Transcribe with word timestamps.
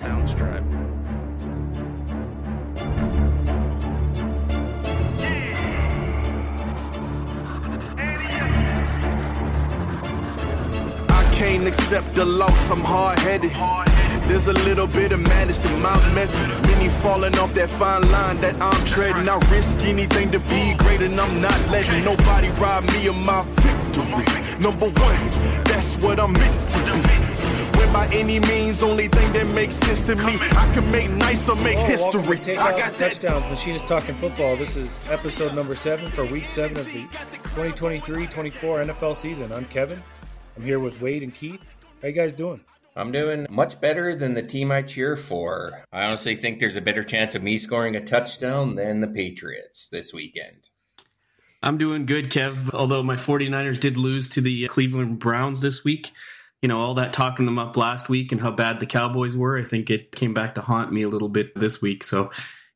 Soundstripe. 0.00 0.64
I 11.10 11.22
can't 11.34 11.68
accept 11.68 12.14
the 12.14 12.24
loss, 12.24 12.70
I'm 12.70 12.80
hard 12.80 13.18
headed. 13.18 13.52
There's 14.26 14.46
a 14.46 14.54
little 14.64 14.86
bit 14.86 15.12
of 15.12 15.20
madness 15.20 15.58
to 15.58 15.68
my 15.68 15.94
method. 16.14 16.62
Many 16.62 16.88
falling 16.88 17.38
off 17.38 17.52
that 17.52 17.68
fine 17.68 18.10
line 18.10 18.40
that 18.40 18.56
I'm 18.62 18.84
treading. 18.86 19.28
I 19.28 19.36
risk 19.52 19.80
anything 19.80 20.30
to 20.30 20.38
be 20.38 20.72
great, 20.78 21.02
and 21.02 21.20
I'm 21.20 21.42
not 21.42 21.60
letting 21.68 22.02
nobody 22.06 22.48
rob 22.52 22.84
me 22.84 23.06
of 23.08 23.16
my 23.16 23.44
victory. 23.60 24.24
Number 24.60 24.86
one, 24.86 25.64
that's 25.64 25.96
what 25.98 26.18
I'm 26.18 26.32
meant 26.32 26.68
to 26.70 26.78
be. 26.84 27.29
When 27.80 27.92
by 27.94 28.06
any 28.12 28.38
means, 28.40 28.82
only 28.82 29.08
thing 29.08 29.32
that 29.32 29.46
makes 29.46 29.74
sense 29.76 30.02
to 30.02 30.14
me, 30.14 30.34
I 30.52 30.70
can 30.74 30.90
make 30.90 31.10
nice 31.12 31.48
or 31.48 31.56
make 31.56 31.78
Oh, 31.78 31.84
history. 31.86 32.36
to 32.36 32.44
Take 32.44 32.58
I 32.58 32.72
Off 32.72 32.78
got 32.78 32.98
that. 32.98 33.12
touchdowns. 33.14 33.44
Machinist 33.50 33.88
talking 33.88 34.14
football. 34.16 34.54
This 34.56 34.76
is 34.76 35.08
episode 35.08 35.54
number 35.54 35.74
seven 35.74 36.10
for 36.10 36.26
week 36.26 36.46
seven 36.46 36.76
of 36.76 36.84
the 36.84 37.04
2023-24 37.56 38.84
NFL 38.84 39.16
season. 39.16 39.50
I'm 39.50 39.64
Kevin. 39.64 40.02
I'm 40.58 40.62
here 40.62 40.78
with 40.78 41.00
Wade 41.00 41.22
and 41.22 41.34
Keith. 41.34 41.64
How 42.02 42.08
you 42.08 42.14
guys 42.14 42.34
doing? 42.34 42.60
I'm 42.96 43.12
doing 43.12 43.46
much 43.48 43.80
better 43.80 44.14
than 44.14 44.34
the 44.34 44.42
team 44.42 44.70
I 44.70 44.82
cheer 44.82 45.16
for. 45.16 45.84
I 45.90 46.04
honestly 46.04 46.36
think 46.36 46.58
there's 46.58 46.76
a 46.76 46.82
better 46.82 47.02
chance 47.02 47.34
of 47.34 47.42
me 47.42 47.56
scoring 47.56 47.96
a 47.96 48.04
touchdown 48.04 48.74
than 48.74 49.00
the 49.00 49.08
Patriots 49.08 49.88
this 49.90 50.12
weekend. 50.12 50.68
I'm 51.62 51.78
doing 51.78 52.04
good, 52.04 52.30
Kev. 52.30 52.74
Although 52.74 53.02
my 53.02 53.16
49ers 53.16 53.80
did 53.80 53.96
lose 53.96 54.28
to 54.30 54.42
the 54.42 54.68
Cleveland 54.68 55.18
Browns 55.18 55.60
this 55.62 55.82
week. 55.82 56.10
You 56.62 56.68
know, 56.68 56.78
all 56.78 56.94
that 56.94 57.12
talking 57.12 57.46
them 57.46 57.58
up 57.58 57.76
last 57.76 58.08
week 58.08 58.32
and 58.32 58.40
how 58.40 58.50
bad 58.50 58.80
the 58.80 58.86
Cowboys 58.86 59.36
were, 59.36 59.58
I 59.58 59.62
think 59.62 59.90
it 59.90 60.12
came 60.12 60.34
back 60.34 60.54
to 60.56 60.60
haunt 60.60 60.92
me 60.92 61.02
a 61.02 61.08
little 61.08 61.28
bit 61.28 61.54
this 61.54 61.80
week. 61.80 62.04
So 62.04 62.30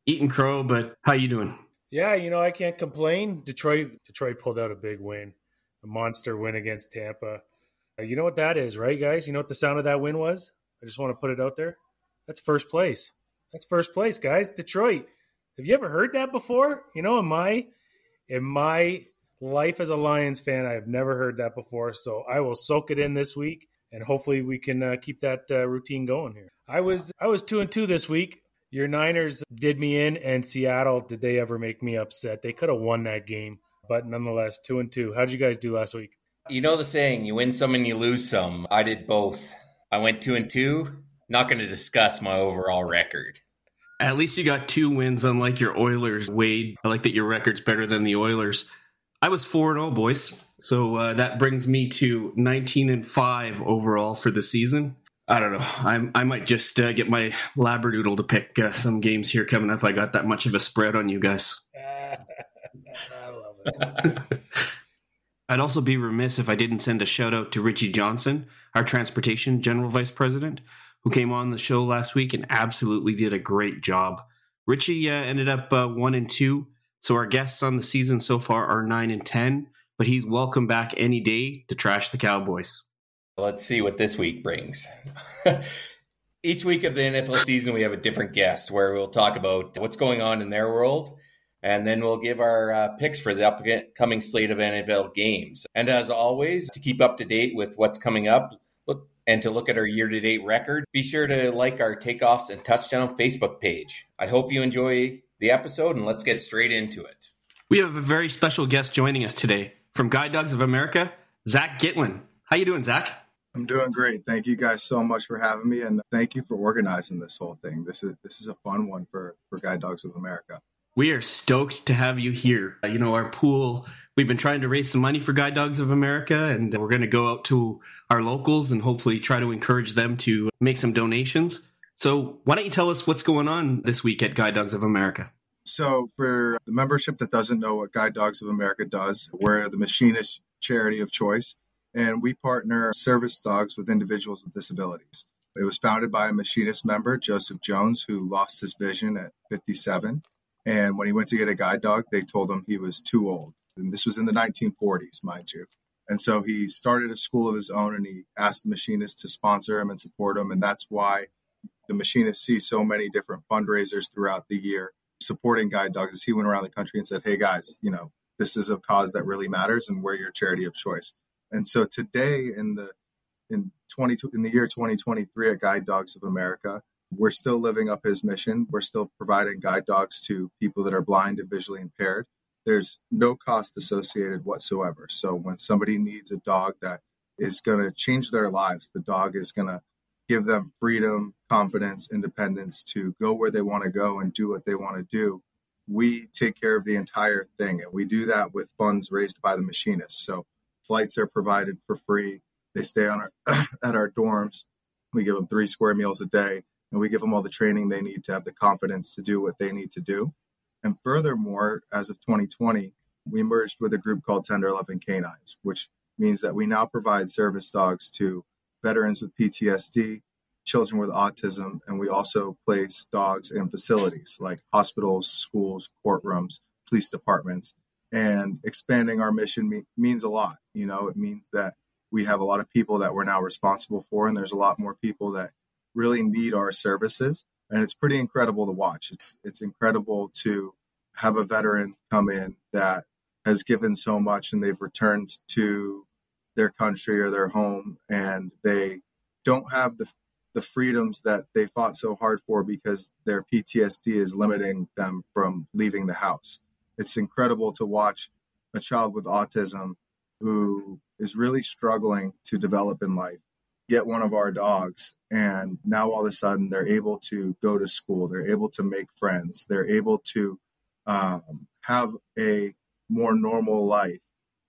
eating 0.06 0.29
crow, 0.29 0.62
but 0.62 0.97
how 1.03 1.12
you 1.12 1.28
doing? 1.28 1.59
Yeah, 1.91 2.14
you 2.14 2.31
know 2.31 2.41
I 2.41 2.50
can't 2.50 2.78
complain. 2.78 3.42
Detroit, 3.44 3.91
Detroit 4.05 4.39
pulled 4.39 4.59
out 4.59 4.70
a 4.70 4.75
big 4.75 5.00
win, 5.00 5.33
a 5.84 5.86
monster 5.86 6.36
win 6.36 6.56
against 6.56 6.92
Tampa. 6.92 7.41
Uh, 7.98 8.03
you 8.03 8.17
know 8.17 8.25
what 8.25 8.36
that 8.36 8.56
is, 8.56 8.77
right, 8.77 8.98
guys? 8.98 9.27
You 9.27 9.33
know 9.33 9.39
what 9.39 9.48
the 9.48 9.55
sound 9.55 9.78
of 9.78 9.84
that 9.84 10.00
win 10.00 10.19
was? 10.19 10.53
I 10.83 10.87
just 10.87 10.98
want 10.98 11.11
to 11.11 11.20
put 11.20 11.31
it 11.31 11.41
out 11.41 11.56
there. 11.56 11.77
That's 12.27 12.41
first 12.41 12.69
place. 12.69 13.12
That's 13.53 13.66
first 13.66 13.92
place, 13.92 14.19
guys. 14.19 14.50
Detroit. 14.50 15.06
Have 15.56 15.66
you 15.66 15.75
ever 15.75 15.89
heard 15.89 16.14
that 16.14 16.33
before? 16.33 16.83
You 16.94 17.03
know, 17.03 17.20
in 17.20 17.27
my 17.27 17.66
in 18.28 18.42
my 18.42 19.05
life 19.41 19.81
as 19.81 19.91
a 19.91 19.97
Lions 19.97 20.41
fan, 20.41 20.66
I 20.66 20.72
have 20.72 20.89
never 20.89 21.16
heard 21.16 21.37
that 21.37 21.55
before. 21.55 21.92
So 21.92 22.25
I 22.28 22.41
will 22.41 22.56
soak 22.56 22.91
it 22.91 22.98
in 22.98 23.14
this 23.14 23.37
week, 23.37 23.69
and 23.95 24.03
hopefully 24.03 24.42
we 24.42 24.59
can 24.59 24.83
uh, 24.83 24.97
keep 25.00 25.20
that 25.20 25.45
uh, 25.50 25.67
routine 25.67 26.05
going 26.05 26.34
here. 26.34 26.50
I 26.69 26.81
was 26.81 27.12
I 27.20 27.28
was 27.28 27.42
two 27.42 27.61
and 27.61 27.70
two 27.70 27.87
this 27.87 28.09
week. 28.09 28.41
Your 28.70 28.89
Niners 28.89 29.45
did 29.55 29.78
me 29.78 30.05
in, 30.05 30.17
and 30.17 30.47
Seattle 30.47 31.00
did 31.00 31.20
they 31.20 31.39
ever 31.39 31.59
make 31.61 31.81
me 31.81 31.97
upset? 31.97 32.42
They 32.42 32.53
could 32.53 32.69
have 32.69 32.81
won 32.81 33.05
that 33.05 33.25
game, 33.25 33.61
but 33.89 34.05
nonetheless, 34.05 34.59
two 34.67 34.81
and 34.81 34.91
two. 34.91 35.15
How'd 35.15 35.31
you 35.31 35.39
guys 35.39 35.56
do 35.56 35.72
last 35.72 35.95
week? 35.95 36.11
You 36.50 36.61
know 36.61 36.77
the 36.77 36.84
saying, 36.84 37.25
you 37.25 37.37
win 37.37 37.53
some 37.53 37.75
and 37.77 37.87
you 37.87 37.95
lose 37.95 38.28
some. 38.28 38.67
I 38.70 38.83
did 38.83 39.06
both. 39.06 39.55
I 39.92 39.98
went 39.98 40.22
two 40.22 40.34
and 40.34 40.50
two. 40.50 41.05
Not 41.28 41.48
going 41.48 41.61
to 41.61 41.67
discuss 41.67 42.20
my 42.20 42.37
overall 42.37 42.84
record. 42.84 43.39
At 44.00 44.17
least 44.17 44.37
you 44.37 44.45
got 44.45 44.67
two 44.67 44.91
wins, 44.91 45.22
unlike 45.22 45.61
your 45.61 45.78
Oilers, 45.78 46.28
Wade. 46.28 46.77
I 46.84 46.89
like 46.89 47.05
that 47.05 47.15
your 47.15 47.27
record's 47.27 47.61
better 47.61 47.87
than 47.87 48.03
the 48.03 48.17
Oilers. 48.17 48.69
I 49.25 49.28
was 49.28 49.42
4 49.42 49.72
0, 49.72 49.91
boys. 49.92 50.44
So 50.58 50.97
uh, 50.97 51.14
that 51.14 51.39
brings 51.39 51.67
me 51.67 51.89
to 51.89 52.34
19 52.36 52.91
and 52.91 53.06
5 53.06 53.62
overall 53.62 54.14
for 54.14 54.31
the 54.31 54.42
season. 54.42 54.97
I 55.27 55.41
don't 55.41 55.53
know. 55.53 55.61
I, 55.62 56.11
I 56.14 56.25
might 56.25 56.44
just 56.44 56.78
uh, 56.78 56.92
get 56.92 57.08
my 57.08 57.33
Labradoodle 57.56 58.19
to 58.19 58.22
pick 58.22 58.58
uh, 58.58 58.72
some 58.72 59.00
games 59.00 59.31
here 59.31 59.47
coming 59.47 59.70
up. 59.70 59.83
I 59.83 59.92
got 59.92 60.12
that 60.12 60.27
much 60.27 60.44
of 60.44 60.55
a 60.55 60.61
spread 60.61 60.94
on 60.94 61.08
you 61.08 61.20
guys. 61.20 61.58
I 61.75 62.19
love 63.31 63.56
it. 63.64 64.19
I'd 65.49 65.60
also 65.60 65.81
be 65.81 65.97
remiss 65.97 66.38
if 66.38 66.50
I 66.50 66.54
didn't 66.54 66.81
send 66.81 67.00
a 67.00 67.06
shout 67.06 67.32
out 67.32 67.50
to 67.53 67.62
Richie 67.62 67.93
Johnson, 67.93 68.47
our 68.75 68.84
transportation 68.84 69.62
general 69.62 69.88
vice 69.88 70.10
president, 70.10 70.60
who 71.03 71.10
came 71.10 71.32
on 71.32 71.49
the 71.49 71.56
show 71.56 71.82
last 71.82 72.15
week 72.15 72.34
and 72.34 72.44
absolutely 72.50 73.15
did 73.15 73.32
a 73.32 73.38
great 73.38 73.81
job. 73.81 74.20
Richie 74.66 75.09
uh, 75.09 75.15
ended 75.15 75.49
up 75.49 75.72
uh, 75.72 75.88
one 75.88 76.12
and 76.12 76.28
two, 76.28 76.66
so 77.04 77.16
our 77.16 77.26
guests 77.26 77.62
on 77.62 77.76
the 77.76 77.82
season 77.82 78.19
so 78.19 78.38
far 78.38 78.65
are 78.65 78.82
nine 78.82 79.10
and 79.10 79.26
ten. 79.26 79.66
But 79.98 80.06
he's 80.06 80.26
welcome 80.26 80.66
back 80.66 80.94
any 80.97 81.20
day 81.20 81.66
to 81.69 81.75
trash 81.75 82.09
the 82.09 82.16
Cowboys. 82.16 82.82
Let's 83.37 83.62
see 83.62 83.82
what 83.82 83.98
this 83.98 84.16
week 84.16 84.42
brings. 84.42 84.87
Each 86.43 86.64
week 86.64 86.82
of 86.82 86.94
the 86.94 87.03
NFL 87.03 87.44
season, 87.44 87.75
we 87.75 87.82
have 87.82 87.93
a 87.93 87.98
different 87.98 88.32
guest 88.32 88.70
where 88.70 88.94
we'll 88.94 89.09
talk 89.09 89.37
about 89.37 89.76
what's 89.76 89.97
going 89.97 90.22
on 90.22 90.41
in 90.41 90.48
their 90.48 90.66
world, 90.66 91.19
and 91.62 91.87
then 91.87 92.00
we'll 92.00 92.20
give 92.20 92.41
our 92.41 92.72
uh, 92.72 92.88
picks 92.97 93.20
for 93.20 93.34
the 93.34 93.47
upcoming 93.47 94.22
slate 94.22 94.50
of 94.50 94.56
NFL 94.56 95.14
games. 95.14 95.66
And 95.75 95.91
as 95.91 96.09
always, 96.09 96.70
to 96.70 96.81
keep 96.81 97.03
up 97.03 97.19
to 97.19 97.26
date 97.26 97.54
with 97.54 97.75
what's 97.76 97.98
coming 97.98 98.28
up, 98.28 98.59
look 98.87 99.09
and 99.26 99.43
to 99.43 99.50
look 99.50 99.69
at 99.69 99.76
our 99.76 99.87
year-to-date 99.87 100.43
record, 100.43 100.87
be 100.93 101.03
sure 101.03 101.26
to 101.26 101.53
like 101.53 101.81
our 101.81 101.94
takeoffs 101.94 102.48
and 102.48 102.64
touchdown 102.64 103.14
Facebook 103.19 103.60
page. 103.60 104.06
I 104.19 104.26
hope 104.26 104.50
you 104.50 104.62
enjoy 104.62 105.20
the 105.41 105.50
episode, 105.50 105.97
and 105.97 106.06
let's 106.06 106.25
get 106.25 106.41
straight 106.43 106.72
into 106.72 107.05
it. 107.05 107.28
We 107.71 107.78
have 107.78 107.97
a 107.97 108.00
very 108.00 108.28
special 108.28 108.67
guest 108.67 108.93
joining 108.93 109.25
us 109.25 109.34
today 109.34 109.75
from 109.93 110.09
Guide 110.09 110.33
Dogs 110.33 110.53
of 110.53 110.61
America, 110.61 111.12
Zack 111.49 111.78
Gittlen. 111.78 112.21
How 112.45 112.56
you 112.56 112.65
doing, 112.65 112.84
Zack? 112.84 113.11
I'm 113.55 113.67
doing 113.67 113.93
great. 113.93 114.27
Thank 114.27 114.47
you 114.47 114.56
guys 114.56 114.83
so 114.83 115.03
much 115.03 115.27
for 115.27 115.39
having 115.39 115.69
me, 115.69 115.83
and 115.83 116.03
thank 116.11 116.34
you 116.34 116.43
for 116.43 116.56
organizing 116.56 117.21
this 117.21 117.39
whole 117.39 117.55
thing. 117.62 117.84
This 117.84 118.03
is 118.03 118.17
this 118.23 118.41
is 118.41 118.49
a 118.49 118.55
fun 118.55 118.91
one 118.91 119.06
for 119.11 119.37
for 119.49 119.59
Guide 119.59 119.81
Dogs 119.81 120.05
of 120.05 120.17
America. 120.17 120.61
We 120.97 121.11
are 121.11 121.21
stoked 121.21 121.87
to 121.87 121.94
have 121.94 122.21
you 122.21 122.31
here. 122.31 122.77
Uh, 122.84 122.89
You 122.89 122.99
know, 123.00 123.15
our 123.15 123.28
pool, 123.28 123.87
we've 124.17 124.28
been 124.28 124.37
trying 124.37 124.61
to 124.61 124.69
raise 124.69 124.91
some 124.91 125.00
money 125.00 125.19
for 125.19 125.33
Guide 125.33 125.55
Dogs 125.55 125.81
of 125.81 125.91
America, 125.91 126.47
and 126.47 126.73
we're 126.77 126.89
going 126.89 127.00
to 127.00 127.09
go 127.09 127.31
out 127.31 127.44
to 127.47 127.81
our 128.11 128.23
locals 128.23 128.71
and 128.71 128.81
hopefully 128.81 129.19
try 129.19 129.41
to 129.41 129.50
encourage 129.50 129.94
them 129.94 130.17
to 130.19 130.50
make 130.61 130.77
some 130.77 130.93
donations. 130.93 131.69
So, 131.97 132.41
why 132.44 132.56
don't 132.56 132.65
you 132.65 132.71
tell 132.71 132.91
us 132.91 133.06
what's 133.06 133.22
going 133.22 133.49
on 133.49 133.82
this 133.82 134.03
week 134.03 134.22
at 134.22 134.34
Guide 134.34 134.55
Dogs 134.55 134.75
of 134.75 134.82
America? 134.82 135.32
So, 135.65 136.10
for 136.16 136.59
the 136.66 136.72
membership 136.72 137.19
that 137.19 137.31
doesn't 137.31 137.60
know 137.60 137.77
what 137.77 137.93
Guide 137.93 138.15
Dogs 138.15 138.43
of 138.43 138.49
America 138.49 138.84
does, 138.84 139.31
we're 139.32 139.69
the 139.69 139.77
machinist 139.77 140.41
charity 140.60 141.00
of 141.00 141.12
choice, 141.12 141.56
and 141.94 142.22
we 142.22 142.34
partner 142.34 142.93
service 142.94 143.38
dogs 143.38 143.77
with 143.77 143.88
individuals 143.88 144.44
with 144.44 144.55
disabilities. 144.55 145.27
It 145.56 145.65
was 145.65 145.78
founded 145.78 146.10
by 146.10 146.28
a 146.28 146.32
machinist 146.32 146.84
member, 146.84 147.16
Joseph 147.16 147.60
Jones, 147.60 148.05
who 148.09 148.28
lost 148.28 148.61
his 148.61 148.75
vision 148.78 149.16
at 149.16 149.32
57. 149.50 150.22
And 150.66 150.99
when 150.99 151.06
he 151.06 151.12
went 151.12 151.28
to 151.28 151.37
get 151.37 151.49
a 151.49 151.55
guide 151.55 151.82
dog, 151.82 152.06
they 152.11 152.22
told 152.22 152.50
him 152.50 152.65
he 152.66 152.76
was 152.76 153.00
too 153.00 153.31
old. 153.31 153.55
And 153.76 153.93
this 153.93 154.05
was 154.05 154.19
in 154.19 154.26
the 154.26 154.32
1940s, 154.32 155.22
mind 155.22 155.53
you. 155.53 155.66
And 156.09 156.21
so 156.21 156.43
he 156.43 156.69
started 156.69 157.11
a 157.11 157.16
school 157.16 157.49
of 157.49 157.55
his 157.55 157.71
own 157.71 157.94
and 157.94 158.06
he 158.06 158.25
asked 158.37 158.65
the 158.65 158.71
machinist 158.71 159.21
to 159.21 159.28
sponsor 159.28 159.81
him 159.81 159.91
and 159.91 160.00
support 160.00 160.37
him. 160.37 160.50
And 160.50 160.62
that's 160.62 160.87
why 160.88 161.26
the 161.89 161.95
machinist 161.95 162.45
sees 162.45 162.69
so 162.69 162.84
many 162.84 163.09
different 163.09 163.43
fundraisers 163.50 164.12
throughout 164.12 164.49
the 164.49 164.56
year 164.56 164.93
supporting 165.21 165.69
guide 165.69 165.93
dogs 165.93 166.15
as 166.15 166.22
he 166.22 166.33
went 166.33 166.49
around 166.49 166.65
the 166.65 166.71
country 166.71 166.99
and 166.99 167.06
said, 167.06 167.22
Hey 167.25 167.37
guys, 167.37 167.78
you 167.83 167.91
know, 167.91 168.12
this 168.39 168.56
is 168.56 168.69
a 168.71 168.78
cause 168.78 169.12
that 169.12 169.25
really 169.25 169.49
matters 169.49 169.89
and 169.89 170.03
we're 170.03 170.15
your 170.15 170.31
charity 170.31 170.65
of 170.65 170.75
choice. 170.75 171.15
And 171.50 171.67
so 171.67 171.84
today 171.84 172.49
in 172.56 172.75
the 172.75 172.91
in 173.50 173.71
20 173.91 174.17
in 174.33 174.43
the 174.43 174.50
year 174.50 174.67
2023 174.67 175.50
at 175.50 175.61
Guide 175.61 175.87
Dogs 175.87 176.17
of 176.17 176.23
America, 176.23 176.83
we're 177.17 177.31
still 177.31 177.59
living 177.59 177.89
up 177.89 178.05
his 178.05 178.25
mission. 178.25 178.67
We're 178.71 178.81
still 178.81 179.12
providing 179.19 179.61
guide 179.61 179.87
dogs 179.87 180.21
to 180.23 180.50
people 180.61 180.83
that 180.84 180.94
are 180.94 181.03
blind 181.03 181.39
and 181.39 181.49
visually 181.49 181.81
impaired. 181.81 182.27
There's 182.67 182.99
no 183.11 183.37
cost 183.37 183.77
associated 183.77 184.44
whatsoever. 184.44 185.06
So 185.11 185.34
when 185.34 185.59
somebody 185.59 185.99
needs 185.99 186.33
a 186.33 186.39
dog 186.39 186.75
that 186.81 187.00
is 187.39 187.61
going 187.61 187.81
to 187.81 187.93
change 187.93 188.31
their 188.31 188.49
lives, 188.49 188.89
the 188.93 189.00
dog 189.00 189.37
is 189.37 189.53
going 189.53 189.69
to 189.69 189.83
give 190.29 190.45
them 190.45 190.73
freedom, 190.81 191.35
confidence, 191.49 192.12
independence 192.12 192.83
to 192.83 193.15
go 193.21 193.32
where 193.32 193.50
they 193.50 193.62
want 193.62 193.85
to 193.85 193.91
go 193.91 194.21
and 194.21 194.32
do 194.32 194.49
what 194.49 194.65
they 194.65 194.75
want 194.75 194.97
to 194.97 195.17
do. 195.17 195.43
We 195.88 196.29
take 196.29 196.59
care 196.61 196.76
of 196.76 196.85
the 196.85 196.97
entire 196.97 197.47
thing, 197.59 197.82
and 197.82 197.93
we 197.93 198.05
do 198.05 198.26
that 198.26 198.55
with 198.55 198.71
funds 198.79 199.11
raised 199.12 199.43
by 199.43 199.56
the 199.56 199.62
machinists. 199.62 200.25
So 200.25 200.47
flights 200.82 201.19
are 201.19 201.26
provided 201.26 201.79
for 201.87 201.97
free. 201.97 202.41
They 202.75 202.82
stay 202.82 203.06
on 203.06 203.21
our 203.21 203.32
at 203.85 203.94
our 203.94 204.11
dorms. 204.11 204.65
We 205.12 205.25
give 205.25 205.35
them 205.35 205.47
three 205.47 205.67
square 205.67 205.94
meals 205.94 206.21
a 206.21 206.27
day, 206.27 206.62
and 206.91 207.00
we 207.00 207.09
give 207.09 207.20
them 207.20 207.35
all 207.35 207.43
the 207.43 207.50
training 207.50 207.88
they 207.88 208.03
need 208.03 208.25
to 208.25 208.32
have 208.32 208.44
the 208.44 208.53
confidence 208.53 209.15
to 209.15 209.23
do 209.23 209.41
what 209.41 209.59
they 209.59 209.73
need 209.73 209.93
to 209.93 210.00
do. 210.00 210.32
And 210.82 210.97
furthermore, 211.03 211.82
as 211.93 212.11
of 212.11 212.20
2020, 212.20 212.94
we 213.31 213.43
merged 213.43 213.79
with 213.81 213.94
a 213.94 213.99
group 213.99 214.25
called 214.25 214.44
Tender 214.44 214.73
Loving 214.73 215.00
Canines, 215.00 215.56
which 215.62 215.88
means 216.19 216.41
that 216.41 216.55
we 216.55 216.67
now 216.67 216.87
provide 216.87 217.31
service 217.31 217.70
dogs 217.70 218.11
to 218.11 218.44
veterans 218.84 219.20
with 219.20 219.34
PTSD, 219.36 220.20
children 220.64 221.00
with 221.00 221.10
autism, 221.10 221.81
and 221.88 221.98
we 221.98 222.08
also 222.08 222.56
place 222.64 223.06
dogs 223.10 223.50
in 223.50 223.69
facilities 223.69 224.38
like 224.40 224.60
hospitals, 224.72 225.26
schools, 225.26 225.90
courtrooms, 226.06 226.60
police 226.88 227.10
departments. 227.10 227.75
And 228.12 228.60
expanding 228.62 229.20
our 229.20 229.32
mission 229.32 229.69
me- 229.69 229.86
means 229.96 230.22
a 230.22 230.28
lot. 230.28 230.58
You 230.72 230.86
know, 230.86 231.08
it 231.08 231.16
means 231.16 231.48
that 231.52 231.75
we 232.12 232.26
have 232.26 232.38
a 232.38 232.44
lot 232.44 232.60
of 232.60 232.70
people 232.70 232.98
that 232.98 233.12
we're 233.12 233.25
now 233.25 233.40
responsible 233.40 234.06
for, 234.08 234.28
and 234.28 234.36
there's 234.36 234.52
a 234.52 234.56
lot 234.56 234.78
more 234.78 234.94
people 234.94 235.32
that 235.32 235.50
really 235.94 236.22
need 236.22 236.54
our 236.54 236.70
services. 236.70 237.44
And 237.70 237.82
it's 237.82 237.94
pretty 237.94 238.19
incredible 238.19 238.66
to 238.66 238.72
watch. 238.72 239.10
It's 239.10 239.38
it's 239.42 239.62
incredible 239.62 240.31
to 240.42 240.75
have 241.16 241.36
a 241.36 241.44
veteran 241.44 241.96
come 242.10 242.28
in 242.28 242.56
that 242.72 243.04
has 243.44 243.62
given 243.62 243.94
so 243.94 244.19
much 244.19 244.52
and 244.52 244.62
they've 244.62 244.81
returned 244.81 245.31
to 245.48 246.06
their 246.56 246.71
country 246.71 247.21
or 247.21 247.31
their 247.31 247.49
home 247.49 247.99
and 248.09 248.53
they 248.62 249.01
don't 249.45 249.73
have 249.73 249.99
the 249.99 250.06
the 250.55 250.62
freedoms 250.62 251.23
that 251.23 251.47
they 251.53 251.67
fought 251.67 251.97
so 251.97 252.15
hard 252.15 252.41
for 252.47 252.62
because 252.62 253.11
their 253.27 253.43
PTSD 253.43 254.15
is 254.15 254.37
limiting 254.37 254.87
them 254.97 255.25
from 255.35 255.67
leaving 255.75 256.06
the 256.06 256.15
house. 256.15 256.61
It's 256.97 257.17
incredible 257.17 257.73
to 257.73 257.85
watch 257.85 258.31
a 258.73 258.79
child 258.79 259.15
with 259.15 259.25
autism 259.25 259.95
who 260.39 261.01
is 261.19 261.35
really 261.35 261.62
struggling 261.62 262.35
to 262.45 262.56
develop 262.56 263.03
in 263.03 263.17
life 263.17 263.41
get 263.89 264.06
one 264.06 264.23
of 264.23 264.33
our 264.33 264.51
dogs 264.51 265.15
and 265.31 265.79
now 265.85 266.11
all 266.11 266.23
of 266.23 266.27
a 266.27 266.33
sudden 266.33 266.71
they're 266.71 266.89
able 266.89 267.19
to 267.19 267.55
go 267.62 267.79
to 267.79 267.87
school 267.89 268.29
they're 268.29 268.51
able 268.51 268.69
to 268.69 268.83
make 268.83 269.06
friends 269.17 269.67
they're 269.69 269.89
able 269.89 270.19
to 270.19 270.59
um, 271.06 271.67
have 271.83 272.11
a 272.39 272.75
more 273.11 273.35
normal 273.35 273.87
life 273.87 274.21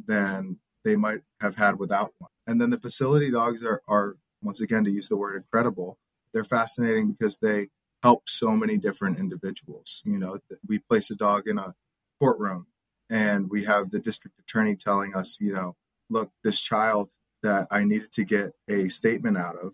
than 0.05 0.57
they 0.85 0.95
might 0.95 1.21
have 1.41 1.55
had 1.55 1.77
without 1.77 2.13
one 2.19 2.29
and 2.47 2.61
then 2.61 2.69
the 2.69 2.79
facility 2.79 3.29
dogs 3.29 3.65
are, 3.65 3.81
are 3.87 4.15
once 4.41 4.61
again 4.61 4.85
to 4.85 4.91
use 4.91 5.09
the 5.09 5.17
word 5.17 5.35
incredible 5.35 5.97
they're 6.33 6.45
fascinating 6.45 7.11
because 7.11 7.39
they 7.39 7.67
help 8.01 8.29
so 8.29 8.51
many 8.51 8.77
different 8.77 9.19
individuals 9.19 10.01
you 10.05 10.17
know 10.17 10.39
we 10.67 10.79
place 10.79 11.11
a 11.11 11.15
dog 11.15 11.47
in 11.47 11.57
a 11.57 11.75
courtroom 12.19 12.67
and 13.09 13.49
we 13.49 13.65
have 13.65 13.91
the 13.91 13.99
district 13.99 14.39
attorney 14.39 14.75
telling 14.75 15.13
us 15.13 15.37
you 15.41 15.53
know 15.53 15.75
look 16.09 16.31
this 16.43 16.61
child 16.61 17.09
that 17.43 17.67
I 17.69 17.83
needed 17.83 18.11
to 18.13 18.25
get 18.25 18.53
a 18.67 18.89
statement 18.89 19.37
out 19.37 19.55
of 19.55 19.73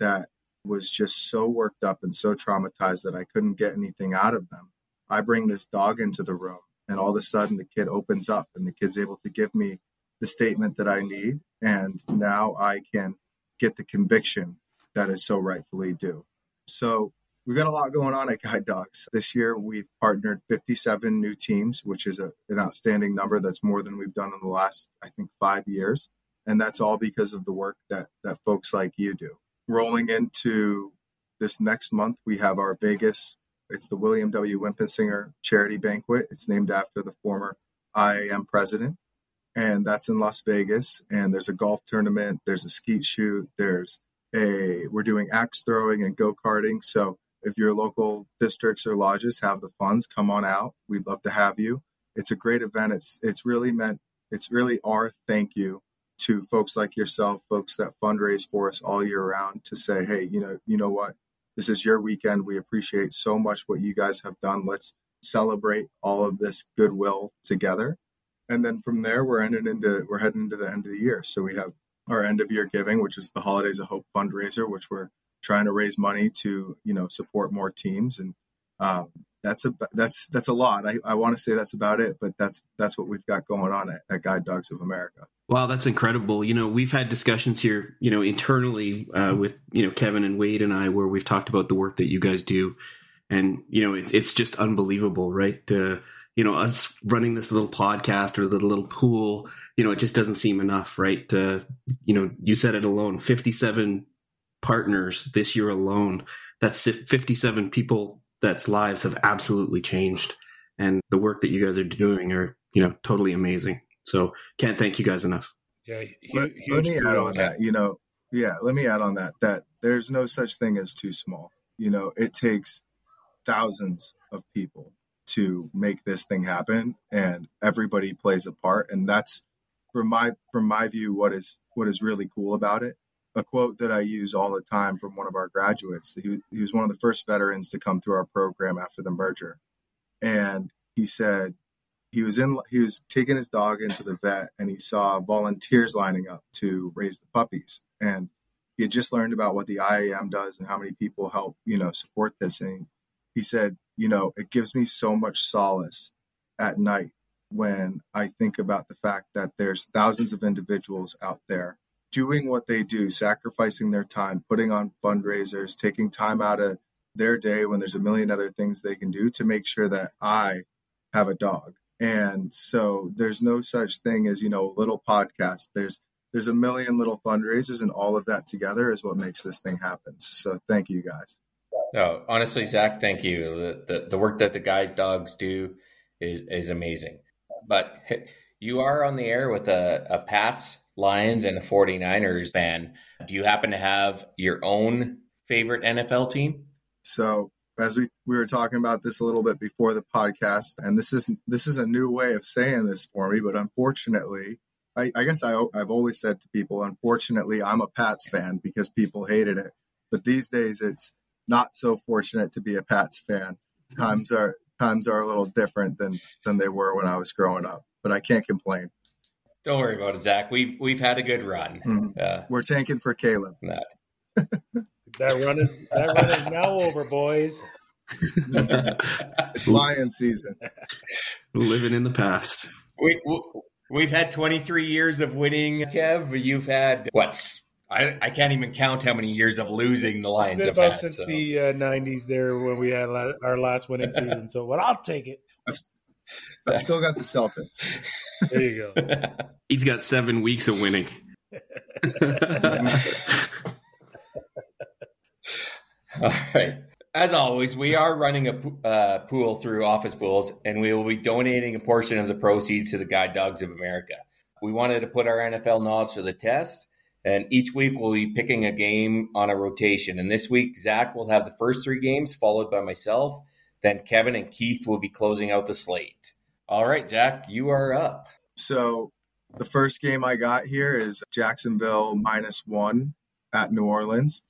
that 0.00 0.28
was 0.64 0.90
just 0.90 1.30
so 1.30 1.46
worked 1.46 1.84
up 1.84 1.98
and 2.02 2.14
so 2.14 2.34
traumatized 2.34 3.02
that 3.02 3.14
I 3.14 3.24
couldn't 3.24 3.58
get 3.58 3.74
anything 3.74 4.14
out 4.14 4.34
of 4.34 4.48
them. 4.48 4.70
I 5.10 5.20
bring 5.20 5.46
this 5.46 5.66
dog 5.66 6.00
into 6.00 6.22
the 6.22 6.34
room, 6.34 6.60
and 6.88 6.98
all 6.98 7.10
of 7.10 7.16
a 7.16 7.22
sudden 7.22 7.58
the 7.58 7.64
kid 7.64 7.88
opens 7.88 8.28
up 8.28 8.48
and 8.54 8.66
the 8.66 8.72
kid's 8.72 8.96
able 8.96 9.20
to 9.24 9.30
give 9.30 9.54
me 9.54 9.80
the 10.22 10.26
statement 10.26 10.78
that 10.78 10.88
I 10.88 11.00
need. 11.00 11.40
And 11.60 12.00
now 12.08 12.54
I 12.58 12.80
can 12.94 13.16
get 13.60 13.76
the 13.76 13.84
conviction 13.84 14.56
that 14.94 15.10
is 15.10 15.26
so 15.26 15.38
rightfully 15.38 15.92
due. 15.92 16.24
So 16.66 17.12
we've 17.44 17.56
got 17.56 17.66
a 17.66 17.70
lot 17.70 17.92
going 17.92 18.14
on 18.14 18.32
at 18.32 18.40
Guide 18.40 18.64
Dogs. 18.64 19.06
This 19.12 19.34
year 19.34 19.58
we've 19.58 19.88
partnered 20.00 20.40
57 20.48 21.20
new 21.20 21.34
teams, 21.34 21.82
which 21.84 22.06
is 22.06 22.18
a, 22.18 22.32
an 22.48 22.58
outstanding 22.58 23.14
number. 23.14 23.38
That's 23.38 23.62
more 23.62 23.82
than 23.82 23.98
we've 23.98 24.14
done 24.14 24.32
in 24.32 24.40
the 24.40 24.48
last, 24.48 24.90
I 25.04 25.10
think, 25.10 25.28
five 25.38 25.64
years 25.68 26.08
and 26.46 26.60
that's 26.60 26.80
all 26.80 26.96
because 26.96 27.32
of 27.32 27.44
the 27.44 27.52
work 27.52 27.76
that 27.90 28.08
that 28.24 28.38
folks 28.44 28.72
like 28.72 28.92
you 28.96 29.14
do 29.14 29.36
rolling 29.68 30.08
into 30.08 30.92
this 31.40 31.60
next 31.60 31.92
month 31.92 32.16
we 32.26 32.38
have 32.38 32.58
our 32.58 32.76
vegas 32.80 33.38
it's 33.70 33.86
the 33.88 33.96
william 33.96 34.30
w 34.30 34.60
winpisinger 34.60 35.32
charity 35.42 35.76
banquet 35.76 36.26
it's 36.30 36.48
named 36.48 36.70
after 36.70 37.02
the 37.02 37.14
former 37.22 37.56
iam 37.96 38.44
president 38.44 38.96
and 39.54 39.84
that's 39.84 40.08
in 40.08 40.18
las 40.18 40.42
vegas 40.46 41.02
and 41.10 41.32
there's 41.32 41.48
a 41.48 41.54
golf 41.54 41.80
tournament 41.86 42.40
there's 42.46 42.64
a 42.64 42.70
skeet 42.70 43.04
shoot 43.04 43.48
there's 43.58 44.00
a 44.34 44.86
we're 44.88 45.02
doing 45.02 45.28
axe 45.32 45.62
throwing 45.62 46.02
and 46.02 46.16
go-karting 46.16 46.82
so 46.82 47.18
if 47.42 47.58
your 47.58 47.74
local 47.74 48.26
districts 48.40 48.86
or 48.86 48.96
lodges 48.96 49.40
have 49.40 49.60
the 49.60 49.70
funds 49.78 50.06
come 50.06 50.30
on 50.30 50.44
out 50.44 50.74
we'd 50.88 51.06
love 51.06 51.22
to 51.22 51.30
have 51.30 51.58
you 51.58 51.82
it's 52.16 52.30
a 52.30 52.36
great 52.36 52.62
event 52.62 52.92
it's 52.92 53.18
it's 53.22 53.44
really 53.44 53.72
meant 53.72 54.00
it's 54.30 54.50
really 54.50 54.80
our 54.84 55.12
thank 55.28 55.54
you 55.54 55.82
to 56.22 56.42
folks 56.42 56.76
like 56.76 56.96
yourself, 56.96 57.42
folks 57.48 57.76
that 57.76 57.94
fundraise 58.02 58.48
for 58.48 58.68
us 58.68 58.80
all 58.80 59.04
year 59.04 59.24
round 59.24 59.64
to 59.64 59.76
say, 59.76 60.04
hey, 60.04 60.22
you 60.22 60.40
know, 60.40 60.58
you 60.66 60.76
know 60.76 60.90
what? 60.90 61.14
This 61.56 61.68
is 61.68 61.84
your 61.84 62.00
weekend. 62.00 62.46
We 62.46 62.56
appreciate 62.56 63.12
so 63.12 63.38
much 63.38 63.64
what 63.66 63.80
you 63.80 63.94
guys 63.94 64.22
have 64.22 64.36
done. 64.40 64.64
Let's 64.64 64.94
celebrate 65.22 65.88
all 66.02 66.24
of 66.24 66.38
this 66.38 66.64
goodwill 66.78 67.32
together. 67.44 67.98
And 68.52 68.64
then 68.64 68.80
from 68.84 69.02
there, 69.02 69.24
we're 69.24 69.40
ending 69.40 69.66
into 69.66 70.06
we're 70.08 70.18
heading 70.18 70.42
into 70.42 70.56
the 70.56 70.70
end 70.70 70.86
of 70.86 70.92
the 70.92 70.98
year. 70.98 71.22
So 71.24 71.42
we 71.42 71.56
have 71.56 71.72
our 72.08 72.24
end 72.24 72.40
of 72.40 72.50
year 72.50 72.68
giving, 72.72 73.02
which 73.02 73.16
is 73.16 73.30
the 73.34 73.40
Holidays 73.42 73.78
of 73.78 73.88
Hope 73.88 74.06
fundraiser, 74.14 74.68
which 74.68 74.90
we're 74.90 75.08
trying 75.42 75.64
to 75.64 75.72
raise 75.72 75.98
money 75.98 76.30
to 76.42 76.76
you 76.84 76.94
know 76.94 77.08
support 77.08 77.52
more 77.52 77.70
teams 77.70 78.18
and 78.18 78.34
um, 78.80 79.10
that's 79.42 79.64
a 79.64 79.74
that's 79.92 80.26
that's 80.28 80.48
a 80.48 80.52
lot. 80.52 80.86
I, 80.86 80.96
I 81.04 81.14
want 81.14 81.36
to 81.36 81.42
say 81.42 81.54
that's 81.54 81.74
about 81.74 82.00
it, 82.00 82.18
but 82.20 82.32
that's 82.38 82.62
that's 82.78 82.96
what 82.96 83.08
we've 83.08 83.24
got 83.26 83.46
going 83.46 83.72
on 83.72 83.90
at, 83.90 84.02
at 84.10 84.22
Guide 84.22 84.44
Dogs 84.44 84.70
of 84.70 84.80
America. 84.80 85.26
Wow, 85.48 85.66
that's 85.66 85.86
incredible. 85.86 86.44
You 86.44 86.54
know, 86.54 86.68
we've 86.68 86.92
had 86.92 87.08
discussions 87.08 87.60
here, 87.60 87.96
you 88.00 88.10
know, 88.10 88.22
internally 88.22 89.08
uh, 89.12 89.34
with 89.34 89.60
you 89.72 89.84
know 89.84 89.90
Kevin 89.90 90.24
and 90.24 90.38
Wade 90.38 90.62
and 90.62 90.72
I, 90.72 90.88
where 90.90 91.08
we've 91.08 91.24
talked 91.24 91.48
about 91.48 91.68
the 91.68 91.74
work 91.74 91.96
that 91.96 92.10
you 92.10 92.20
guys 92.20 92.42
do, 92.42 92.76
and 93.30 93.62
you 93.68 93.82
know, 93.82 93.94
it's 93.94 94.12
it's 94.12 94.32
just 94.32 94.56
unbelievable, 94.56 95.32
right? 95.32 95.60
Uh, 95.70 95.96
you 96.36 96.44
know, 96.44 96.54
us 96.54 96.96
running 97.04 97.34
this 97.34 97.52
little 97.52 97.68
podcast 97.68 98.38
or 98.38 98.46
the 98.46 98.58
little 98.58 98.86
pool, 98.86 99.48
you 99.76 99.84
know, 99.84 99.90
it 99.90 99.98
just 99.98 100.14
doesn't 100.14 100.36
seem 100.36 100.60
enough, 100.60 100.98
right? 100.98 101.32
Uh, 101.32 101.60
you 102.04 102.14
know, 102.14 102.30
you 102.42 102.54
said 102.54 102.74
it 102.74 102.84
alone, 102.84 103.18
fifty-seven 103.18 104.06
partners 104.62 105.28
this 105.34 105.54
year 105.54 105.68
alone. 105.68 106.24
That's 106.60 106.82
fifty-seven 106.82 107.70
people 107.70 108.22
that's 108.40 108.68
lives 108.68 109.02
have 109.02 109.18
absolutely 109.22 109.80
changed. 109.80 110.34
And 110.78 111.00
the 111.10 111.18
work 111.18 111.42
that 111.42 111.50
you 111.50 111.64
guys 111.64 111.78
are 111.78 111.84
doing 111.84 112.32
are, 112.32 112.56
you 112.74 112.82
know, 112.82 112.94
totally 113.02 113.32
amazing. 113.32 113.82
So 114.04 114.34
can't 114.58 114.78
thank 114.78 114.98
you 114.98 115.04
guys 115.04 115.24
enough. 115.24 115.54
Yeah. 115.86 116.00
Huge, 116.00 116.34
let, 116.34 116.50
let 116.70 116.84
me 116.84 116.96
add 116.98 117.16
on 117.16 117.34
that, 117.34 117.60
you 117.60 117.70
know, 117.72 117.98
yeah, 118.32 118.54
let 118.62 118.74
me 118.74 118.86
add 118.86 119.00
on 119.00 119.14
that, 119.14 119.34
that 119.42 119.62
there's 119.82 120.10
no 120.10 120.26
such 120.26 120.56
thing 120.56 120.78
as 120.78 120.94
too 120.94 121.12
small. 121.12 121.50
You 121.76 121.90
know, 121.90 122.12
it 122.16 122.32
takes 122.32 122.82
thousands 123.44 124.14
of 124.32 124.42
people 124.54 124.92
to 125.34 125.70
make 125.72 126.04
this 126.04 126.24
thing 126.24 126.44
happen 126.44 126.96
and 127.10 127.48
everybody 127.62 128.12
plays 128.12 128.46
a 128.46 128.52
part. 128.52 128.90
And 128.90 129.08
that's 129.08 129.42
from 129.92 130.08
my, 130.08 130.32
from 130.50 130.66
my 130.66 130.88
view, 130.88 131.12
what 131.14 131.32
is, 131.32 131.58
what 131.74 131.88
is 131.88 132.02
really 132.02 132.28
cool 132.34 132.54
about 132.54 132.82
it 132.82 132.96
a 133.34 133.42
quote 133.42 133.78
that 133.78 133.92
I 133.92 134.00
use 134.00 134.34
all 134.34 134.52
the 134.52 134.60
time 134.60 134.98
from 134.98 135.16
one 135.16 135.26
of 135.26 135.34
our 135.34 135.48
graduates. 135.48 136.16
He, 136.22 136.40
he 136.50 136.60
was 136.60 136.72
one 136.72 136.84
of 136.84 136.90
the 136.90 136.98
first 136.98 137.26
veterans 137.26 137.68
to 137.70 137.78
come 137.78 138.00
through 138.00 138.14
our 138.14 138.26
program 138.26 138.78
after 138.78 139.02
the 139.02 139.10
merger. 139.10 139.58
And 140.20 140.70
he 140.94 141.06
said 141.06 141.54
he 142.10 142.22
was 142.22 142.38
in 142.38 142.58
he 142.70 142.78
was 142.78 143.04
taking 143.08 143.36
his 143.36 143.48
dog 143.48 143.80
into 143.80 144.02
the 144.02 144.18
vet 144.22 144.50
and 144.58 144.68
he 144.68 144.78
saw 144.78 145.18
volunteers 145.20 145.94
lining 145.94 146.28
up 146.28 146.44
to 146.54 146.92
raise 146.94 147.18
the 147.18 147.26
puppies. 147.32 147.80
And 148.00 148.28
he 148.76 148.84
had 148.84 148.92
just 148.92 149.12
learned 149.12 149.32
about 149.32 149.54
what 149.54 149.66
the 149.66 149.78
IAM 149.78 150.28
does 150.30 150.58
and 150.58 150.68
how 150.68 150.78
many 150.78 150.92
people 150.92 151.30
help, 151.30 151.56
you 151.64 151.78
know, 151.78 151.92
support 151.92 152.34
this. 152.38 152.60
And 152.60 152.86
he 153.34 153.42
said, 153.42 153.76
you 153.96 154.08
know, 154.08 154.32
it 154.36 154.50
gives 154.50 154.74
me 154.74 154.84
so 154.84 155.16
much 155.16 155.40
solace 155.40 156.12
at 156.58 156.78
night 156.78 157.10
when 157.50 158.00
I 158.14 158.28
think 158.28 158.58
about 158.58 158.88
the 158.88 158.94
fact 158.94 159.26
that 159.34 159.52
there's 159.58 159.84
thousands 159.86 160.32
of 160.32 160.42
individuals 160.42 161.16
out 161.22 161.40
there 161.48 161.78
doing 162.10 162.48
what 162.48 162.66
they 162.66 162.82
do, 162.82 163.10
sacrificing 163.10 163.90
their 163.90 164.04
time, 164.04 164.44
putting 164.48 164.70
on 164.70 164.92
fundraisers, 165.04 165.76
taking 165.76 166.10
time 166.10 166.40
out 166.40 166.60
of 166.60 166.78
their 167.14 167.38
day 167.38 167.66
when 167.66 167.80
there's 167.80 167.94
a 167.94 168.00
million 168.00 168.30
other 168.30 168.50
things 168.50 168.80
they 168.80 168.94
can 168.94 169.10
do 169.10 169.30
to 169.30 169.44
make 169.44 169.66
sure 169.66 169.88
that 169.88 170.12
I 170.20 170.62
have 171.12 171.28
a 171.28 171.34
dog. 171.34 171.74
And 172.00 172.52
so 172.52 173.12
there's 173.14 173.42
no 173.42 173.60
such 173.60 173.98
thing 173.98 174.26
as, 174.26 174.42
you 174.42 174.48
know, 174.48 174.70
a 174.70 174.78
little 174.78 175.02
podcast. 175.06 175.68
There's 175.74 176.00
there's 176.32 176.48
a 176.48 176.54
million 176.54 176.98
little 176.98 177.20
fundraisers 177.24 177.82
and 177.82 177.90
all 177.90 178.16
of 178.16 178.24
that 178.24 178.46
together 178.46 178.90
is 178.90 179.04
what 179.04 179.18
makes 179.18 179.42
this 179.42 179.60
thing 179.60 179.78
happen. 179.78 180.14
So 180.18 180.58
thank 180.66 180.88
you 180.88 181.02
guys. 181.02 181.36
No, 181.92 182.22
honestly, 182.28 182.66
Zack, 182.66 183.00
thank 183.00 183.22
you. 183.22 183.44
The, 183.56 183.84
the, 183.86 184.06
the 184.10 184.18
work 184.18 184.38
that 184.38 184.52
the 184.52 184.60
guide 184.60 184.96
dogs 184.96 185.34
do 185.36 185.74
is, 186.20 186.42
is 186.48 186.68
amazing. 186.70 187.18
But 187.66 187.94
you 188.60 188.80
are 188.80 189.04
on 189.04 189.16
the 189.16 189.24
air 189.24 189.50
with 189.50 189.68
a, 189.68 190.06
a 190.08 190.18
Pats 190.20 190.78
Lions 190.96 191.44
and 191.44 191.56
the 191.56 191.60
49ers 191.60 192.52
fan. 192.52 192.94
Do 193.26 193.34
you 193.34 193.44
happen 193.44 193.70
to 193.70 193.76
have 193.76 194.26
your 194.36 194.60
own 194.62 195.18
favorite 195.46 195.82
NFL 195.82 196.30
team? 196.30 196.66
So, 197.02 197.50
as 197.78 197.96
we, 197.96 198.08
we 198.26 198.36
were 198.36 198.46
talking 198.46 198.78
about 198.78 199.02
this 199.02 199.20
a 199.20 199.24
little 199.24 199.42
bit 199.42 199.58
before 199.58 199.94
the 199.94 200.04
podcast, 200.14 200.74
and 200.78 200.98
this 200.98 201.12
is 201.12 201.30
this 201.46 201.66
is 201.66 201.78
a 201.78 201.86
new 201.86 202.10
way 202.10 202.34
of 202.34 202.44
saying 202.44 202.86
this 202.86 203.06
for 203.06 203.30
me, 203.30 203.40
but 203.40 203.56
unfortunately, 203.56 204.58
I, 204.96 205.10
I 205.14 205.24
guess 205.24 205.42
I, 205.42 205.64
I've 205.74 205.90
always 205.90 206.20
said 206.20 206.40
to 206.40 206.48
people, 206.50 206.82
unfortunately, 206.82 207.62
I'm 207.62 207.80
a 207.80 207.86
Pats 207.88 208.28
fan 208.28 208.60
because 208.62 208.88
people 208.88 209.24
hated 209.24 209.56
it. 209.56 209.72
But 210.10 210.24
these 210.24 210.50
days, 210.50 210.80
it's 210.82 211.16
not 211.48 211.74
so 211.74 211.96
fortunate 211.96 212.52
to 212.52 212.60
be 212.60 212.76
a 212.76 212.82
Pats 212.82 213.22
fan. 213.26 213.58
Times 213.96 214.32
are 214.32 214.56
times 214.78 215.06
are 215.06 215.20
a 215.20 215.26
little 215.26 215.46
different 215.46 215.98
than 215.98 216.20
than 216.44 216.58
they 216.58 216.68
were 216.68 216.96
when 216.96 217.06
I 217.06 217.16
was 217.16 217.32
growing 217.32 217.66
up, 217.66 217.84
but 218.02 218.12
I 218.12 218.20
can't 218.20 218.46
complain. 218.46 218.90
Don't 219.64 219.78
worry 219.78 219.96
about 219.96 220.16
it, 220.16 220.22
Zack. 220.22 220.50
We've 220.50 220.76
we've 220.80 221.00
had 221.00 221.18
a 221.18 221.22
good 221.22 221.42
run. 221.42 221.80
Mm-hmm. 221.86 222.08
Uh, 222.20 222.42
We're 222.48 222.62
tanking 222.62 222.98
for 222.98 223.14
Caleb. 223.14 223.56
that 223.62 223.84
run 225.20 225.60
is 225.60 225.86
that 225.90 226.06
run 226.14 226.30
is 226.30 226.46
now 226.46 226.80
over, 226.80 227.04
boys. 227.04 227.62
it's 229.54 229.68
lion 229.68 230.10
season. 230.10 230.56
Living 231.54 231.94
in 231.94 232.02
the 232.02 232.10
past. 232.10 232.66
We, 232.98 233.20
we 233.90 234.02
have 234.02 234.10
had 234.10 234.30
23 234.30 234.86
years 234.86 235.20
of 235.20 235.34
winning, 235.34 235.80
Kev. 235.80 236.38
You've 236.42 236.66
had 236.66 237.08
what's 237.12 237.61
I, 237.92 238.18
I 238.20 238.30
can't 238.30 238.52
even 238.52 238.72
count 238.72 239.02
how 239.02 239.14
many 239.14 239.28
years 239.30 239.58
of 239.58 239.70
losing 239.70 240.22
the 240.22 240.28
Lions 240.30 240.58
It's 240.58 240.66
been 240.66 240.68
have 240.68 240.78
about 240.78 240.92
had. 240.92 241.00
since 241.00 241.16
so. 241.18 241.26
the 241.26 241.58
uh, 241.58 241.72
'90s 241.72 242.26
there 242.26 242.56
when 242.56 242.78
we 242.78 242.90
had 242.90 243.08
la- 243.08 243.32
our 243.44 243.58
last 243.58 243.88
winning 243.88 244.10
season. 244.12 244.48
So, 244.48 244.64
what 244.64 244.80
I'll 244.80 245.00
take 245.02 245.26
it. 245.26 245.40
I've, 245.68 245.76
I've 246.66 246.78
still 246.78 247.00
got 247.00 247.14
the 247.14 247.20
Celtics. 247.20 247.84
There 248.50 248.60
you 248.62 248.92
go. 248.96 249.22
He's 249.68 249.84
got 249.84 250.02
seven 250.02 250.42
weeks 250.42 250.68
of 250.68 250.80
winning. 250.80 251.06
All 256.20 256.30
right. 256.54 256.74
As 257.14 257.34
always, 257.34 257.76
we 257.76 257.94
are 257.94 258.16
running 258.16 258.48
a 258.48 258.86
uh, 258.86 259.18
pool 259.26 259.56
through 259.56 259.84
Office 259.84 260.14
Pools, 260.14 260.50
and 260.64 260.80
we 260.80 260.94
will 260.94 261.04
be 261.04 261.16
donating 261.16 261.74
a 261.74 261.80
portion 261.80 262.18
of 262.18 262.26
the 262.26 262.34
proceeds 262.34 262.90
to 262.92 262.98
the 262.98 263.04
Guide 263.04 263.34
Dogs 263.34 263.60
of 263.60 263.70
America. 263.70 264.14
We 264.62 264.72
wanted 264.72 265.00
to 265.00 265.06
put 265.08 265.26
our 265.26 265.36
NFL 265.38 265.82
knowledge 265.84 266.14
to 266.14 266.22
the 266.22 266.32
test, 266.32 266.86
and 267.24 267.46
each 267.50 267.74
week 267.74 267.94
we'll 267.96 268.12
be 268.12 268.32
picking 268.32 268.64
a 268.64 268.72
game 268.72 269.28
on 269.34 269.50
a 269.50 269.56
rotation. 269.56 270.18
And 270.18 270.30
this 270.30 270.50
week, 270.50 270.78
Zack 270.78 271.14
will 271.14 271.28
have 271.28 271.44
the 271.44 271.54
first 271.58 271.84
three 271.84 272.00
games, 272.00 272.34
followed 272.34 272.70
by 272.70 272.80
myself. 272.80 273.40
Then 273.82 274.00
Kevin 274.00 274.34
and 274.34 274.50
Keith 274.50 274.86
will 274.86 274.98
be 274.98 275.08
closing 275.08 275.50
out 275.50 275.66
the 275.66 275.74
slate. 275.74 276.32
All 276.68 276.86
right, 276.86 277.08
Zack, 277.08 277.46
you 277.48 277.68
are 277.68 277.92
up. 277.92 278.28
So 278.56 279.12
the 279.56 279.64
first 279.64 280.00
game 280.00 280.24
I 280.24 280.36
got 280.36 280.66
here 280.66 280.96
is 280.96 281.22
Jacksonville 281.30 282.14
minus 282.14 282.66
one 282.66 283.14
at 283.52 283.72
New 283.72 283.84
Orleans. 283.84 284.42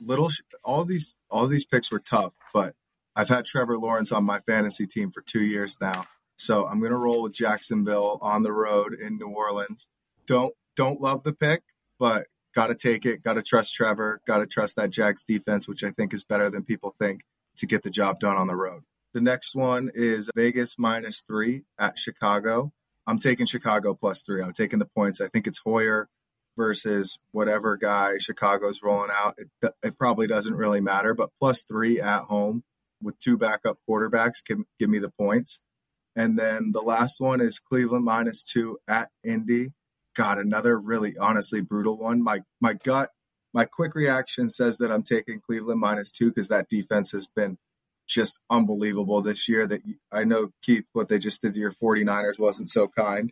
Little, 0.00 0.30
all 0.64 0.84
these, 0.84 1.16
all 1.30 1.46
these 1.46 1.64
picks 1.64 1.90
were 1.90 2.00
tough, 2.00 2.32
but 2.52 2.74
I've 3.14 3.28
had 3.28 3.44
Trevor 3.44 3.78
Lawrence 3.78 4.12
on 4.12 4.24
my 4.24 4.40
fantasy 4.40 4.86
team 4.86 5.10
for 5.10 5.20
two 5.20 5.42
years 5.42 5.78
now, 5.80 6.06
so 6.36 6.66
I'm 6.66 6.80
gonna 6.80 6.96
roll 6.96 7.22
with 7.22 7.34
Jacksonville 7.34 8.18
on 8.22 8.42
the 8.42 8.52
road 8.52 8.94
in 8.94 9.18
New 9.18 9.28
Orleans. 9.28 9.88
Don't, 10.26 10.54
don't 10.74 11.00
love 11.00 11.22
the 11.22 11.32
pick, 11.32 11.62
but 12.00 12.26
gotta 12.54 12.74
take 12.74 13.06
it. 13.06 13.22
Gotta 13.22 13.42
trust 13.42 13.74
Trevor. 13.74 14.20
Gotta 14.26 14.46
trust 14.46 14.74
that 14.76 14.90
Jags 14.90 15.24
defense, 15.24 15.68
which 15.68 15.84
I 15.84 15.92
think 15.92 16.12
is 16.12 16.24
better 16.24 16.50
than 16.50 16.64
people 16.64 16.96
think 16.98 17.20
to 17.58 17.66
get 17.66 17.84
the 17.84 17.90
job 17.90 18.18
done 18.18 18.36
on 18.36 18.48
the 18.48 18.56
road. 18.56 18.82
The 19.12 19.20
next 19.20 19.54
one 19.54 19.90
is 19.94 20.30
Vegas 20.34 20.78
minus 20.78 21.20
three 21.20 21.64
at 21.78 21.98
Chicago. 21.98 22.72
I'm 23.06 23.18
taking 23.18 23.46
Chicago 23.46 23.94
plus 23.94 24.22
three. 24.22 24.42
I'm 24.42 24.52
taking 24.52 24.78
the 24.78 24.86
points. 24.86 25.20
I 25.20 25.28
think 25.28 25.46
it's 25.46 25.60
Hoyer 25.64 26.08
versus 26.56 27.18
whatever 27.32 27.76
guy 27.76 28.18
Chicago's 28.18 28.82
rolling 28.82 29.10
out. 29.12 29.34
It, 29.38 29.72
it 29.82 29.98
probably 29.98 30.26
doesn't 30.26 30.56
really 30.56 30.80
matter, 30.80 31.14
but 31.14 31.30
plus 31.38 31.62
three 31.62 32.00
at 32.00 32.22
home 32.22 32.62
with 33.02 33.18
two 33.18 33.36
backup 33.36 33.78
quarterbacks 33.88 34.44
can 34.44 34.64
give 34.78 34.90
me 34.90 34.98
the 34.98 35.10
points. 35.10 35.60
And 36.16 36.38
then 36.38 36.72
the 36.72 36.82
last 36.82 37.20
one 37.20 37.40
is 37.40 37.58
Cleveland 37.58 38.04
minus 38.04 38.42
two 38.42 38.78
at 38.88 39.10
Indy. 39.24 39.72
God, 40.16 40.38
another 40.38 40.78
really 40.78 41.16
honestly 41.18 41.60
brutal 41.60 41.96
one. 41.96 42.22
My 42.22 42.40
my 42.60 42.74
gut, 42.74 43.10
my 43.52 43.64
quick 43.64 43.94
reaction 43.94 44.50
says 44.50 44.78
that 44.78 44.90
I'm 44.90 45.02
taking 45.02 45.40
Cleveland 45.40 45.80
minus 45.80 46.10
two 46.10 46.28
because 46.28 46.48
that 46.48 46.68
defense 46.68 47.12
has 47.12 47.26
been 47.26 47.58
just 48.06 48.40
unbelievable 48.50 49.22
this 49.22 49.48
year. 49.48 49.66
That 49.66 49.82
I 50.12 50.24
know 50.24 50.50
Keith, 50.62 50.84
what 50.92 51.08
they 51.08 51.18
just 51.18 51.42
did 51.42 51.54
to 51.54 51.60
your 51.60 51.72
49ers 51.72 52.38
wasn't 52.38 52.68
so 52.68 52.88
kind, 52.88 53.30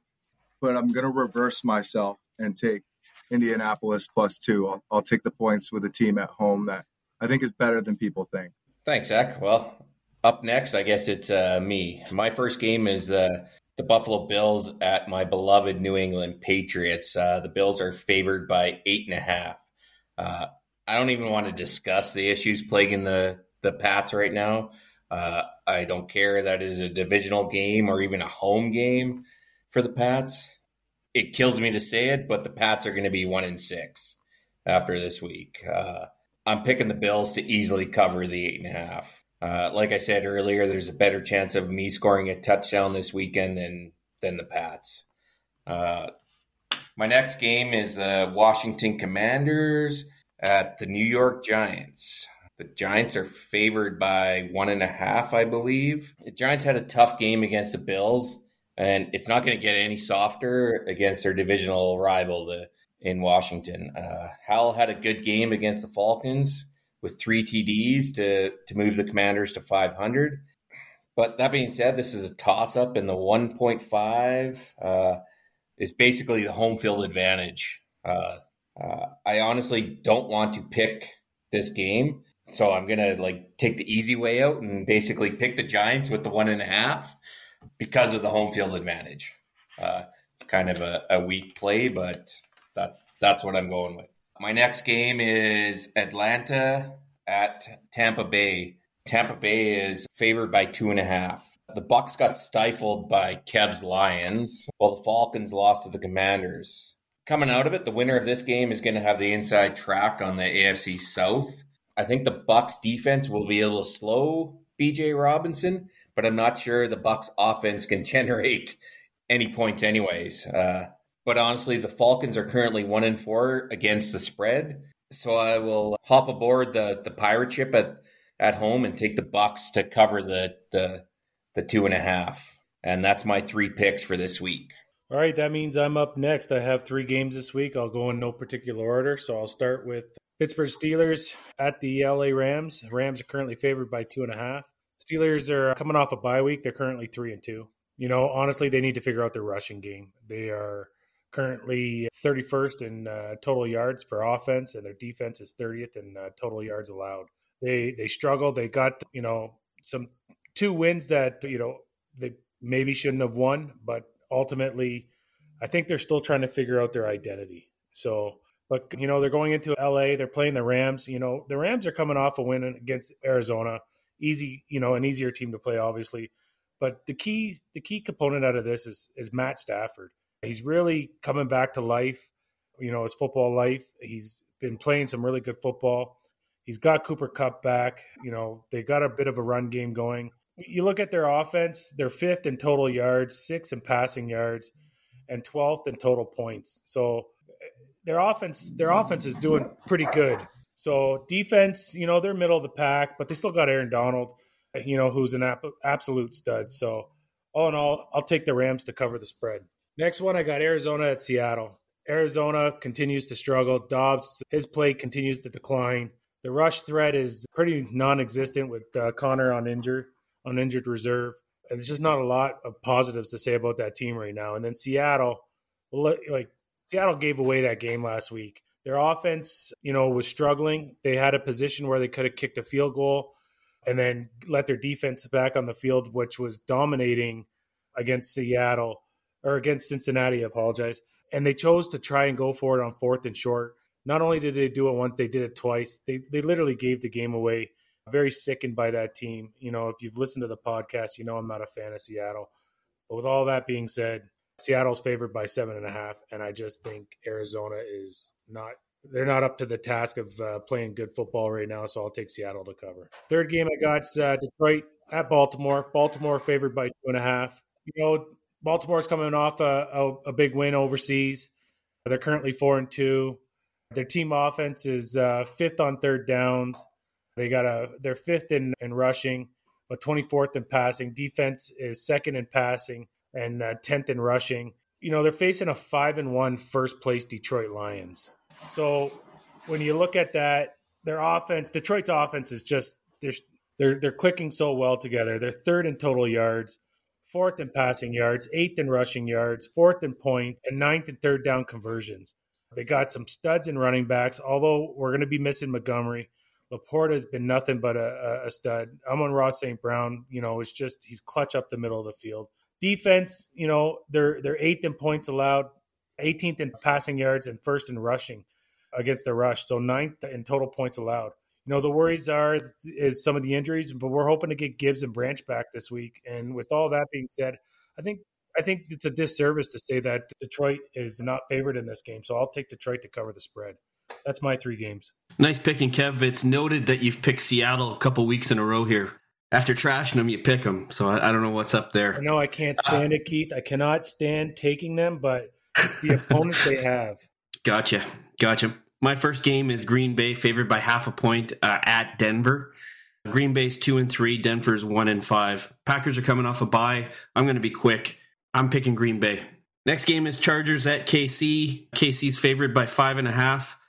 but 0.61 0.77
I'm 0.77 0.89
to 0.89 1.09
reverse 1.09 1.65
myself 1.65 2.19
and 2.39 2.57
take 2.57 2.83
Indianapolis 3.31 4.07
plus 4.07 4.39
two. 4.39 4.69
I'll, 4.69 4.85
I'll 4.91 5.03
take 5.03 5.23
the 5.23 5.31
points 5.31 5.73
with 5.73 5.85
a 5.85 5.91
team 5.91 6.19
at 6.19 6.31
home 6.31 6.67
that 6.67 6.85
I 7.21 7.27
think 7.27 7.43
is 7.43 7.53
better 7.53 7.81
than 7.81 7.97
people 7.97 8.29
think. 8.33 8.53
Thanks, 8.85 9.09
Zack. 9.09 9.41
Well, 9.41 9.87
up 10.25 10.43
next, 10.45 10.75
I 10.75 10.83
guess 10.83 11.09
it's 11.09 11.31
uh, 11.31 11.61
me. 11.61 12.05
My 12.13 12.31
first 12.31 12.61
game 12.61 12.87
is 12.87 13.09
the 13.09 13.47
the 13.79 13.85
Buffalo 13.85 14.27
Bills 14.27 14.73
at 14.81 15.09
my 15.09 15.25
beloved 15.25 15.81
New 15.81 15.97
England 15.97 16.41
Patriots. 16.41 17.17
Uh, 17.17 17.41
the 17.41 17.49
Bills 17.49 17.81
are 17.81 17.93
favored 17.93 18.49
by 18.49 18.81
eight 18.85 19.07
and 19.07 19.17
a 19.17 19.21
half. 19.21 19.57
Uh, 20.19 20.47
I 20.87 20.99
don't 20.99 21.11
even 21.11 21.31
want 21.31 21.47
to 21.47 21.53
discuss 21.53 22.13
the 22.13 22.29
issues 22.29 22.63
plaguing 22.63 23.05
the 23.05 23.39
the 23.63 23.73
Pats 23.73 24.13
right 24.13 24.33
now. 24.33 24.73
Uh, 25.11 25.43
I 25.67 25.85
don't 25.85 26.11
care 26.11 26.43
that 26.43 26.63
is 26.63 26.81
a 26.81 26.89
divisional 26.89 27.49
game 27.49 27.89
or 27.89 28.03
even 28.03 28.21
a 28.21 28.29
home 28.29 28.73
game 28.73 29.25
for 29.71 29.81
the 29.81 29.89
Pats. 29.89 30.59
It 31.15 31.35
kills 31.35 31.61
me 31.61 31.71
to 31.71 31.81
say 31.81 32.09
it, 32.09 32.29
but 32.29 32.45
the 32.45 32.51
Pats 32.51 32.85
are 32.85 32.93
going 32.93 33.05
to 33.05 33.11
be 33.11 33.27
one 33.27 33.45
in 33.45 33.59
six 33.59 34.17
after 34.67 35.01
this 35.01 35.23
week. 35.23 35.65
Uh, 35.73 36.07
I'm 36.45 36.65
picking 36.65 36.89
the 36.89 36.95
Bills 36.95 37.33
to 37.35 37.43
easily 37.43 37.87
cover 37.87 38.27
the 38.27 38.47
eight 38.47 38.65
and 38.65 38.77
a 38.77 38.79
half. 38.79 39.18
Uh, 39.41 39.71
like 39.73 39.93
I 39.93 39.99
said 39.99 40.25
earlier, 40.27 40.67
there's 40.67 40.89
a 40.89 40.93
better 40.93 41.21
chance 41.21 41.55
of 41.55 41.71
me 41.71 41.91
scoring 41.91 42.29
a 42.29 42.41
touchdown 42.41 42.93
this 42.93 43.15
weekend 43.15 43.57
than 43.57 43.93
than 44.21 44.37
the 44.37 44.45
Pats. 44.45 45.05
Uh, 45.67 46.09
my 46.97 47.07
next 47.07 47.39
game 47.39 47.73
is 47.73 47.95
the 47.95 48.33
Washington 48.35 48.99
Commanders 48.99 50.07
at 50.41 50.79
the 50.79 50.87
New 50.87 51.05
York 51.05 51.45
Giants. 51.45 52.27
The 52.59 52.65
Giants 52.65 53.15
are 53.15 53.25
favored 53.25 54.01
by 54.01 54.49
one 54.51 54.69
and 54.69 54.83
a 54.83 54.89
half, 54.89 55.33
I 55.33 55.45
believe. 55.45 56.17
The 56.25 56.33
Giants 56.33 56.65
had 56.65 56.75
a 56.75 56.81
tough 56.81 57.17
game 57.17 57.45
against 57.45 57.71
the 57.71 57.79
Bills, 57.79 58.41
and 58.77 59.11
it's 59.13 59.29
not 59.29 59.45
going 59.45 59.57
to 59.57 59.63
get 59.63 59.77
any 59.77 59.97
softer 59.97 60.85
against 60.89 61.23
their 61.23 61.35
divisional 61.35 62.01
rival, 62.01 62.47
the 62.47 62.69
in 63.01 63.21
Washington. 63.21 63.93
Uh, 63.97 64.29
Howell 64.47 64.73
had 64.73 64.91
a 64.91 64.95
good 64.95 65.25
game 65.25 65.53
against 65.53 65.83
the 65.83 65.89
Falcons 65.89 66.67
with 67.03 67.21
three 67.21 67.45
TDs 67.45 68.15
to 68.15 68.53
to 68.67 68.77
move 68.77 68.97
the 68.97 69.05
Commanders 69.05 69.53
to 69.55 69.61
500. 69.61 70.41
But 71.17 71.39
that 71.39 71.51
being 71.51 71.71
said, 71.71 71.97
this 71.97 72.15
is 72.15 72.31
a 72.31 72.35
toss 72.35 72.77
up, 72.77 72.97
and 72.97 73.09
the 73.09 73.15
1.5 73.15 74.59
uh, 74.81 75.21
is 75.77 75.91
basically 75.91 76.45
the 76.45 76.53
home 76.53 76.79
field 76.79 77.05
advantage. 77.05 77.81
Uh, 78.05 78.37
uh, 78.81 79.07
I 79.27 79.41
honestly 79.41 79.83
don't 79.83 80.29
want 80.29 80.55
to 80.55 80.63
pick 80.63 81.11
this 81.51 81.71
game, 81.71 82.23
so 82.47 82.73
I'm 82.73 82.87
gonna 82.87 83.17
like 83.17 83.57
take 83.57 83.79
the 83.79 83.93
easy 83.93 84.15
way 84.15 84.43
out 84.43 84.63
and 84.63 84.87
basically 84.87 85.31
pick 85.33 85.57
the 85.57 85.65
Giants 85.65 86.09
with 86.09 86.23
the 86.23 86.31
one 86.31 86.49
and 86.49 86.63
a 86.63 86.67
half 86.67 87.17
because 87.79 88.15
of 88.15 88.23
the 88.23 88.31
home 88.31 88.53
field 88.53 88.75
advantage. 88.75 89.35
Uh, 89.77 90.05
it's 90.37 90.49
kind 90.49 90.71
of 90.71 90.81
a, 90.81 91.03
a 91.11 91.21
weak 91.21 91.57
play, 91.57 91.89
but 91.89 92.33
that 92.77 93.01
that's 93.21 93.43
what 93.43 93.57
I'm 93.57 93.69
going 93.69 93.97
with. 93.97 94.07
My 94.41 94.53
next 94.53 94.83
game 94.83 95.21
is 95.21 95.91
Atlanta 95.97 96.93
at 97.27 97.67
Tampa 97.93 98.25
Bay. 98.25 98.77
Tampa 99.05 99.35
Bay 99.35 99.89
is 99.89 100.07
favored 100.15 100.53
by 100.53 100.65
two 100.65 100.91
and 100.91 101.01
a 101.01 101.05
half. 101.05 101.45
The 101.75 101.83
Bucs 101.83 102.17
got 102.17 102.37
stifled 102.37 103.09
by 103.09 103.35
Kev's 103.35 103.83
Lions, 103.83 104.69
while 104.79 104.95
the 104.95 105.03
Falcons 105.03 105.53
lost 105.53 105.85
to 105.85 105.91
the 105.91 105.99
Commanders. 105.99 106.95
Coming 107.27 107.51
out 107.51 107.67
of 107.67 107.75
it, 107.75 107.85
the 107.85 107.91
winner 107.91 108.17
of 108.17 108.27
this 108.27 108.43
game 108.43 108.71
is 108.71 108.81
going 108.81 108.95
to 108.95 109.01
have 109.01 109.19
the 109.19 109.33
inside 109.33 109.75
track 109.75 110.23
on 110.23 110.37
the 110.37 110.45
AFC 110.45 111.01
South. 111.01 111.65
I 111.97 112.05
think 112.05 112.25
the 112.25 112.45
Bucs 112.49 112.81
defense 112.81 113.29
will 113.29 113.47
be 113.47 113.61
able 113.61 113.83
to 113.83 113.91
slow 113.91 114.61
Bijan 114.81 115.21
Robinson, 115.21 115.91
but 116.15 116.25
I'm 116.25 116.37
not 116.37 116.61
sure 116.61 116.87
the 116.87 116.97
Bucs 116.97 117.29
offense 117.37 117.87
can 117.87 118.05
generate 118.05 118.77
any 119.29 119.53
points 119.53 119.83
anyways. 119.83 120.47
Uh, 120.47 120.91
but 121.29 121.37
honestly, 121.37 121.77
the 121.77 121.89
Falcons 121.89 122.39
are 122.39 122.47
currently 122.47 122.85
one 122.85 123.05
in 123.05 123.19
four 123.19 123.69
against 123.71 124.15
the 124.15 124.19
spread. 124.19 124.81
So 125.13 125.37
I 125.37 125.59
will 125.59 125.99
hop 126.03 126.31
aboard 126.31 126.73
the, 126.73 127.03
the 127.05 127.11
pirate 127.11 127.53
ship 127.53 127.75
at, 127.75 127.99
at 128.41 128.55
home 128.55 128.87
and 128.87 128.97
take 128.97 129.15
the 129.15 129.21
Bucs 129.21 129.73
to 129.75 129.85
cover 129.85 130.23
the, 130.23 130.55
the 130.73 131.05
the 131.55 131.63
two 131.63 131.85
and 131.85 131.93
a 131.93 131.99
half. 131.99 132.59
And 132.83 133.05
that's 133.05 133.27
my 133.27 133.43
three 133.43 133.69
picks 133.69 134.03
for 134.03 134.17
this 134.17 134.41
week. 134.41 134.73
All 135.11 135.19
right, 135.19 135.37
that 135.37 135.53
means 135.53 135.77
I'm 135.77 135.99
up 135.99 136.17
next. 136.17 136.51
I 136.51 136.61
have 136.61 136.87
three 136.87 137.05
games 137.05 137.35
this 137.35 137.53
week. 137.53 137.77
I'll 137.77 137.91
go 137.91 138.09
in 138.09 138.19
no 138.19 138.33
particular 138.33 138.83
order. 138.83 139.19
So 139.19 139.39
I'll 139.39 139.49
start 139.49 139.87
with 139.87 140.05
Pittsburgh 140.39 140.71
Steelers 140.71 141.37
at 141.59 141.79
the 141.83 142.07
LA 142.07 142.29
Rams. 142.29 142.83
Rams 142.91 143.21
are 143.21 143.25
currently 143.25 143.57
favored 143.57 143.91
by 143.91 144.05
two 144.05 144.23
and 144.23 144.33
a 144.33 144.39
half. 144.39 144.65
Steelers 144.99 145.51
are 145.51 145.75
coming 145.75 145.95
off 145.95 146.13
a 146.13 146.17
bye 146.17 146.41
week. 146.41 146.63
They're 146.63 146.73
currently 146.73 147.07
three 147.07 147.35
and 147.35 147.43
two. 147.43 147.69
You 147.99 148.09
know, 148.09 148.31
honestly, 148.31 148.71
they 148.71 148.81
need 148.81 148.95
to 148.95 149.03
figure 149.03 149.23
out 149.23 149.35
their 149.35 149.43
rushing 149.43 149.83
game. 149.83 150.13
They 150.27 150.49
are 150.49 150.89
currently 151.33 152.09
31st 152.25 152.83
in 152.83 153.09
uh, 153.09 153.35
total 153.43 153.67
yards 153.67 154.05
for 154.05 154.23
offense, 154.23 154.75
and 154.75 154.85
their 154.85 154.95
defense 154.95 155.41
is 155.41 155.55
30th 155.59 155.97
in 155.97 156.17
uh, 156.17 156.31
total 156.41 156.63
yards 156.63 156.91
allowed. 156.91 157.27
They 157.61 157.95
they 157.97 158.09
struggled. 158.09 158.55
They 158.55 158.69
got 158.69 159.03
you 159.13 159.23
know 159.23 159.55
some 159.83 160.09
two 160.55 160.73
wins 160.73 161.09
that 161.09 161.45
you 161.45 161.59
know 161.59 161.79
they 162.17 162.35
maybe 162.61 162.95
shouldn't 162.95 163.23
have 163.23 163.35
won, 163.35 163.73
but 163.85 164.05
ultimately, 164.31 165.09
I 165.61 165.67
think 165.67 165.89
they're 165.89 165.99
still 165.99 166.21
trying 166.21 166.43
to 166.43 166.49
figure 166.49 166.81
out 166.81 166.93
their 166.93 167.09
identity. 167.09 167.71
So, 167.93 168.39
but 168.69 168.93
you 168.97 169.07
know 169.07 169.21
they're 169.21 169.31
going 169.31 169.53
into 169.53 169.75
LA. 169.81 170.17
They're 170.17 170.27
playing 170.27 170.55
the 170.55 170.63
Rams. 170.63 171.09
You 171.09 171.19
know 171.19 171.47
the 171.49 171.57
Rams 171.57 171.87
are 171.87 171.93
coming 171.93 172.17
off 172.17 172.39
a 172.39 172.43
win 172.43 172.65
against 172.65 173.13
Arizona. 173.25 173.81
Easy, 174.21 174.65
you 174.69 174.81
know, 174.81 174.95
an 174.95 175.05
easier 175.05 175.31
team 175.31 175.53
to 175.53 175.59
play, 175.59 175.79
obviously. 175.79 176.31
But 176.81 177.07
the 177.07 177.15
key 177.15 177.59
the 177.75 177.81
key 177.81 178.01
component 178.01 178.45
out 178.45 178.57
of 178.57 178.65
this 178.65 178.87
is 178.87 179.11
is 179.17 179.33
Matt 179.33 179.59
Stafford. 179.59 180.11
He's 180.43 180.63
really 180.63 181.11
coming 181.23 181.49
back 181.49 181.75
to 181.75 181.81
life. 181.81 182.31
You 182.79 182.93
know, 182.93 183.03
his 183.03 183.15
football 183.15 183.55
life. 183.55 183.85
He's 184.01 184.43
been 184.61 184.77
playing 184.77 185.09
some 185.09 185.25
really 185.25 185.41
good 185.41 185.59
football. 185.59 186.21
He's 186.65 186.79
got 186.79 187.05
Cooper 187.05 187.29
Kupp 187.29 187.63
back. 187.63 188.05
You 188.23 188.31
know, 188.31 188.65
they 188.71 188.83
got 188.83 189.03
a 189.03 189.09
bit 189.09 189.27
of 189.27 189.39
a 189.39 189.43
run 189.43 189.71
game 189.71 189.93
going. 189.93 190.31
You 190.57 190.85
look 190.85 191.01
at 191.01 191.11
their 191.11 191.29
offense, 191.29 191.93
they're 191.97 192.11
fifth 192.11 192.47
in 192.47 192.57
total 192.57 192.91
yards, 192.91 193.39
sixth 193.39 193.73
in 193.73 193.81
passing 193.81 194.29
yards, 194.29 194.71
and 195.29 195.45
12th 195.45 195.87
in 195.87 195.97
total 195.97 196.25
points. 196.25 196.83
So 196.85 197.25
their 198.05 198.19
offense 198.19 198.73
their 198.77 198.91
offense 198.91 199.27
is 199.27 199.35
doing 199.35 199.71
pretty 199.87 200.07
good. 200.13 200.41
So 200.77 201.25
defense, 201.29 201.95
you 201.95 202.07
know, 202.07 202.21
they're 202.21 202.35
middle 202.35 202.57
of 202.57 202.63
the 202.63 202.69
pack, 202.69 203.19
but 203.19 203.29
they 203.29 203.35
still 203.35 203.51
got 203.51 203.69
Aaron 203.69 203.91
Donald, 203.91 204.35
you 204.85 204.97
know, 204.97 205.11
who's 205.11 205.35
an 205.35 205.43
ap- 205.43 205.65
absolute 205.85 206.35
stud. 206.35 206.71
So 206.71 207.09
all 207.53 207.69
in 207.69 207.75
all, 207.75 208.09
I'll 208.15 208.23
take 208.23 208.45
the 208.45 208.55
Rams 208.55 208.85
to 208.85 208.93
cover 208.93 209.19
the 209.19 209.27
spread. 209.27 209.63
Next 209.99 210.21
one, 210.21 210.37
I 210.37 210.45
got 210.45 210.63
Arizona 210.63 211.09
at 211.09 211.23
Seattle. 211.23 211.81
Arizona 212.09 212.73
continues 212.81 213.27
to 213.27 213.37
struggle. 213.37 213.81
Dobbs, 213.81 214.43
his 214.49 214.65
play 214.65 214.95
continues 214.95 215.39
to 215.41 215.51
decline. 215.51 216.11
The 216.45 216.53
rush 216.53 216.83
threat 216.83 217.17
is 217.17 217.45
pretty 217.53 217.87
non-existent 217.91 218.71
with 218.71 218.85
uh, 218.97 219.11
Conner 219.13 219.53
on 219.53 219.67
injured 219.67 220.07
on 220.47 220.59
injured 220.59 220.87
reserve. 220.87 221.35
And 221.69 221.79
there's 221.79 221.89
just 221.89 222.01
not 222.01 222.21
a 222.21 222.25
lot 222.25 222.61
of 222.65 222.81
positives 222.81 223.31
to 223.31 223.39
say 223.39 223.55
about 223.55 223.77
that 223.79 223.97
team 223.97 224.17
right 224.17 224.35
now. 224.35 224.55
And 224.55 224.65
then 224.65 224.77
Seattle, 224.77 225.41
like 225.93 226.49
Seattle 226.87 227.17
gave 227.17 227.41
away 227.41 227.63
that 227.63 227.81
game 227.81 228.05
last 228.05 228.31
week. 228.31 228.63
Their 228.85 228.97
offense, 228.97 229.73
you 229.83 229.93
know, 229.93 230.09
was 230.09 230.29
struggling. 230.29 230.95
They 231.03 231.17
had 231.17 231.35
a 231.35 231.41
position 231.41 231.89
where 231.89 231.99
they 231.99 232.09
could 232.09 232.25
have 232.25 232.37
kicked 232.37 232.57
a 232.57 232.63
field 232.63 232.95
goal 232.95 233.33
and 233.85 233.99
then 233.99 234.31
let 234.47 234.69
their 234.69 234.77
defense 234.77 235.27
back 235.27 235.57
on 235.57 235.67
the 235.67 235.75
field, 235.75 236.15
which 236.15 236.39
was 236.39 236.61
dominating 236.61 237.47
against 237.97 238.33
Seattle 238.33 239.03
or 239.43 239.57
against 239.57 239.89
Cincinnati. 239.89 240.43
I 240.43 240.47
apologize. 240.47 241.01
And 241.33 241.47
they 241.47 241.55
chose 241.55 241.89
to 241.89 241.99
try 241.99 242.27
and 242.27 242.37
go 242.37 242.53
for 242.53 242.79
it 242.79 242.85
on 242.85 242.95
fourth 242.95 243.27
and 243.27 243.37
short. 243.37 243.75
Not 244.05 244.23
only 244.23 244.41
did 244.41 244.55
they 244.55 244.69
do 244.69 244.89
it 244.89 244.95
once, 244.95 245.15
they 245.17 245.29
did 245.29 245.43
it 245.43 245.57
twice. 245.57 245.99
They 246.07 246.21
they 246.31 246.41
literally 246.41 246.75
gave 246.75 247.03
the 247.03 247.11
game 247.11 247.35
away. 247.35 247.71
Very 248.11 248.31
sickened 248.31 248.75
by 248.75 248.91
that 248.93 249.15
team. 249.15 249.53
You 249.59 249.71
know, 249.71 249.91
if 249.91 249.97
you've 250.01 250.17
listened 250.17 250.43
to 250.43 250.49
the 250.49 250.57
podcast, 250.57 251.19
you 251.19 251.25
know 251.25 251.37
I'm 251.37 251.47
not 251.47 251.61
a 251.61 251.67
fan 251.67 251.93
of 251.93 252.01
Seattle. 252.01 252.49
But 253.09 253.17
with 253.17 253.27
all 253.27 253.45
that 253.45 253.67
being 253.67 253.87
said, 253.87 254.23
Seattle's 254.59 255.01
favored 255.01 255.33
by 255.33 255.47
seven 255.47 255.77
and 255.77 255.87
a 255.87 255.91
half, 255.91 256.17
and 256.33 256.43
I 256.43 256.53
just 256.53 256.83
think 256.83 257.19
Arizona 257.27 257.77
is 257.77 258.33
not. 258.49 258.73
They're 259.05 259.25
not 259.25 259.45
up 259.45 259.59
to 259.59 259.67
the 259.67 259.79
task 259.79 260.17
of 260.17 260.39
uh, 260.41 260.59
playing 260.61 260.95
good 260.95 261.15
football 261.15 261.51
right 261.51 261.69
now, 261.69 261.87
so 261.87 262.03
I'll 262.03 262.11
take 262.11 262.31
Seattle 262.31 262.65
to 262.65 262.75
cover. 262.75 263.09
Third 263.29 263.51
game 263.51 263.69
I 263.69 263.81
got 263.81 264.03
uh, 264.19 264.37
Detroit 264.37 264.85
at 265.13 265.29
Baltimore. 265.29 265.91
Baltimore 265.93 266.41
favored 266.41 266.75
by 266.75 266.89
two 266.89 266.95
and 267.07 267.17
a 267.17 267.21
half. 267.21 267.61
You 267.85 268.03
know, 268.03 268.25
Baltimore's 268.63 269.07
coming 269.07 269.35
off 269.35 269.61
a, 269.61 269.87
a, 269.93 270.15
a 270.27 270.33
big 270.33 270.55
win 270.55 270.75
overseas. 270.75 271.51
They're 272.07 272.19
currently 272.19 272.53
four 272.53 272.79
and 272.79 272.91
two. 272.91 273.39
Their 273.93 274.05
team 274.05 274.33
offense 274.33 274.87
is 274.87 275.17
uh, 275.17 275.45
fifth 275.57 275.81
on 275.81 275.99
third 275.99 276.27
downs. 276.27 276.85
They 277.37 277.49
got 277.49 277.65
a 277.65 277.91
they're 278.01 278.17
fifth 278.17 278.51
in, 278.51 278.75
in 278.81 278.93
rushing, 278.93 279.49
but 279.89 280.03
24th 280.03 280.57
in 280.57 280.65
passing. 280.65 281.15
Defense 281.15 281.73
is 281.79 282.05
second 282.05 282.37
in 282.37 282.47
passing 282.53 283.07
and 283.35 283.63
uh, 283.63 283.75
10th 283.85 284.09
in 284.09 284.21
rushing. 284.21 284.73
You 285.01 285.13
know, 285.13 285.23
they're 285.23 285.33
facing 285.33 285.69
a 285.69 285.75
5 285.75 286.19
and 286.19 286.35
one 286.35 286.57
first 286.57 287.01
place 287.01 287.25
Detroit 287.25 287.71
Lions. 287.71 288.31
So 288.73 289.13
when 289.67 289.81
you 289.81 289.97
look 289.97 290.17
at 290.17 290.33
that, 290.33 290.77
their 291.05 291.21
offense, 291.21 291.71
Detroit's 291.71 292.11
offense 292.11 292.53
is 292.53 292.63
just 292.63 292.97
they're 293.23 293.33
they're 293.79 294.01
they're 294.01 294.13
clicking 294.13 294.51
so 294.51 294.73
well 294.73 294.97
together. 294.97 295.39
They're 295.39 295.53
third 295.53 295.87
in 295.87 295.97
total 295.97 296.27
yards, 296.27 296.79
fourth 297.31 297.61
in 297.61 297.71
passing 297.75 298.13
yards, 298.13 298.49
eighth 298.53 298.79
in 298.79 298.89
rushing 298.89 299.27
yards, 299.27 299.67
fourth 299.67 300.03
in 300.03 300.15
points, 300.15 300.61
and 300.65 300.79
ninth 300.79 301.09
in 301.09 301.17
third 301.17 301.45
down 301.45 301.65
conversions. 301.65 302.35
They 302.75 302.85
got 302.85 303.13
some 303.13 303.27
studs 303.27 303.69
in 303.69 303.79
running 303.79 304.07
backs, 304.07 304.41
although 304.41 304.93
we're 304.97 305.11
going 305.11 305.21
to 305.21 305.27
be 305.27 305.39
missing 305.39 305.71
Montgomery. 305.71 306.29
LaPorta 306.73 307.15
has 307.15 307.25
been 307.25 307.47
nothing 307.47 307.81
but 307.81 307.97
a, 307.97 308.43
a 308.47 308.51
stud. 308.51 308.91
Amon-Ra 309.11 309.51
St. 309.51 309.81
Brown, 309.81 310.27
you 310.29 310.43
know, 310.43 310.61
it's 310.61 310.73
just 310.73 310.99
he's 311.03 311.21
clutch 311.21 311.55
up 311.55 311.71
the 311.71 311.79
middle 311.79 311.99
of 311.99 312.05
the 312.05 312.13
field. 312.21 312.49
Defense, 312.81 313.49
you 313.55 313.67
know, 313.67 314.01
they're 314.11 314.41
they're 314.43 314.59
eighth 314.59 314.85
in 314.85 314.93
points 314.93 315.29
allowed, 315.29 315.67
18th 316.23 316.61
in 316.61 316.73
passing 316.83 317.19
yards, 317.19 317.47
and 317.47 317.59
first 317.63 317.89
in 317.89 317.99
rushing 317.99 318.45
against 318.97 319.25
the 319.25 319.35
rush. 319.35 319.67
So 319.67 319.79
ninth 319.79 320.23
in 320.25 320.45
total 320.45 320.69
points 320.69 320.99
allowed. 320.99 321.33
You 321.69 321.75
know, 321.75 321.83
the 321.83 321.91
worries 321.91 322.31
are 322.31 322.59
is 322.83 323.23
some 323.23 323.37
of 323.37 323.43
the 323.43 323.55
injuries, 323.55 323.93
but 323.93 324.09
we're 324.09 324.27
hoping 324.27 324.49
to 324.49 324.57
get 324.57 324.79
Gibbs 324.79 325.03
and 325.03 325.13
Branch 325.13 325.45
back 325.47 325.67
this 325.75 325.91
week. 325.91 326.15
And 326.25 326.55
with 326.55 326.69
all 326.73 326.89
that 326.89 327.09
being 327.13 327.29
said, 327.31 327.57
I 327.99 328.03
think 328.03 328.21
I 328.59 328.63
think 328.63 328.85
it's 328.89 329.05
a 329.05 329.11
disservice 329.11 329.69
to 329.73 329.79
say 329.79 330.01
that 330.01 330.23
Detroit 330.41 330.79
is 330.95 331.21
not 331.21 331.41
favored 331.51 331.77
in 331.77 331.85
this 331.85 332.01
game. 332.01 332.23
So 332.25 332.39
I'll 332.39 332.51
take 332.51 332.71
Detroit 332.71 333.03
to 333.03 333.09
cover 333.09 333.35
the 333.35 333.43
spread. 333.43 333.75
That's 334.25 334.41
my 334.41 334.57
three 334.57 334.77
games. 334.77 335.13
Nice 335.39 335.59
picking, 335.59 335.91
Kev. 335.91 336.23
It's 336.23 336.43
noted 336.43 336.87
that 336.87 337.03
you've 337.03 337.21
picked 337.21 337.43
Seattle 337.43 337.93
a 337.93 337.99
couple 337.99 338.25
weeks 338.25 338.51
in 338.51 338.59
a 338.59 338.65
row 338.65 338.85
here. 338.85 339.11
After 339.53 339.75
trashing 339.75 340.15
them, 340.15 340.31
you 340.31 340.39
pick 340.39 340.63
them. 340.63 340.91
So 340.91 341.07
I, 341.11 341.29
I 341.29 341.33
don't 341.33 341.43
know 341.43 341.51
what's 341.51 341.75
up 341.75 341.93
there. 341.93 342.19
No, 342.23 342.39
I 342.39 342.47
can't 342.47 342.79
stand 342.79 343.13
uh, 343.13 343.17
it, 343.17 343.27
Keith. 343.27 343.53
I 343.53 343.61
cannot 343.61 344.07
stand 344.07 344.57
taking 344.57 344.97
them, 344.97 345.19
but 345.19 345.53
it's 345.77 346.01
the 346.01 346.15
opponents 346.15 346.65
they 346.65 346.77
have. 346.77 347.19
Gotcha. 347.63 348.03
Gotcha. 348.41 348.73
My 349.01 349.15
first 349.15 349.43
game 349.43 349.71
is 349.71 349.85
Green 349.85 350.15
Bay 350.15 350.35
favored 350.35 350.69
by 350.69 350.81
half 350.81 351.07
a 351.07 351.13
point 351.13 351.53
uh, 351.63 351.79
at 351.85 352.19
Denver. 352.19 352.73
Green 353.29 353.53
Bay's 353.53 353.79
two 353.79 353.99
and 353.99 354.11
three. 354.11 354.39
Denver's 354.39 354.85
one 354.85 355.09
and 355.09 355.25
five. 355.25 355.73
Packers 355.85 356.19
are 356.19 356.23
coming 356.23 356.47
off 356.47 356.63
a 356.63 356.67
bye. 356.67 357.09
I'm 357.37 357.45
going 357.45 357.57
to 357.57 357.61
be 357.61 357.71
quick. 357.71 358.17
I'm 358.55 358.71
picking 358.71 358.95
Green 358.95 359.21
Bay. 359.21 359.41
Next 359.87 360.05
game 360.05 360.27
is 360.27 360.39
Chargers 360.39 360.87
at 360.87 361.07
KC. 361.07 361.89
KC's 361.91 362.39
favored 362.39 362.75
by 362.75 362.87
five 362.87 363.19
and 363.19 363.29
a 363.29 363.33
half. 363.33 363.81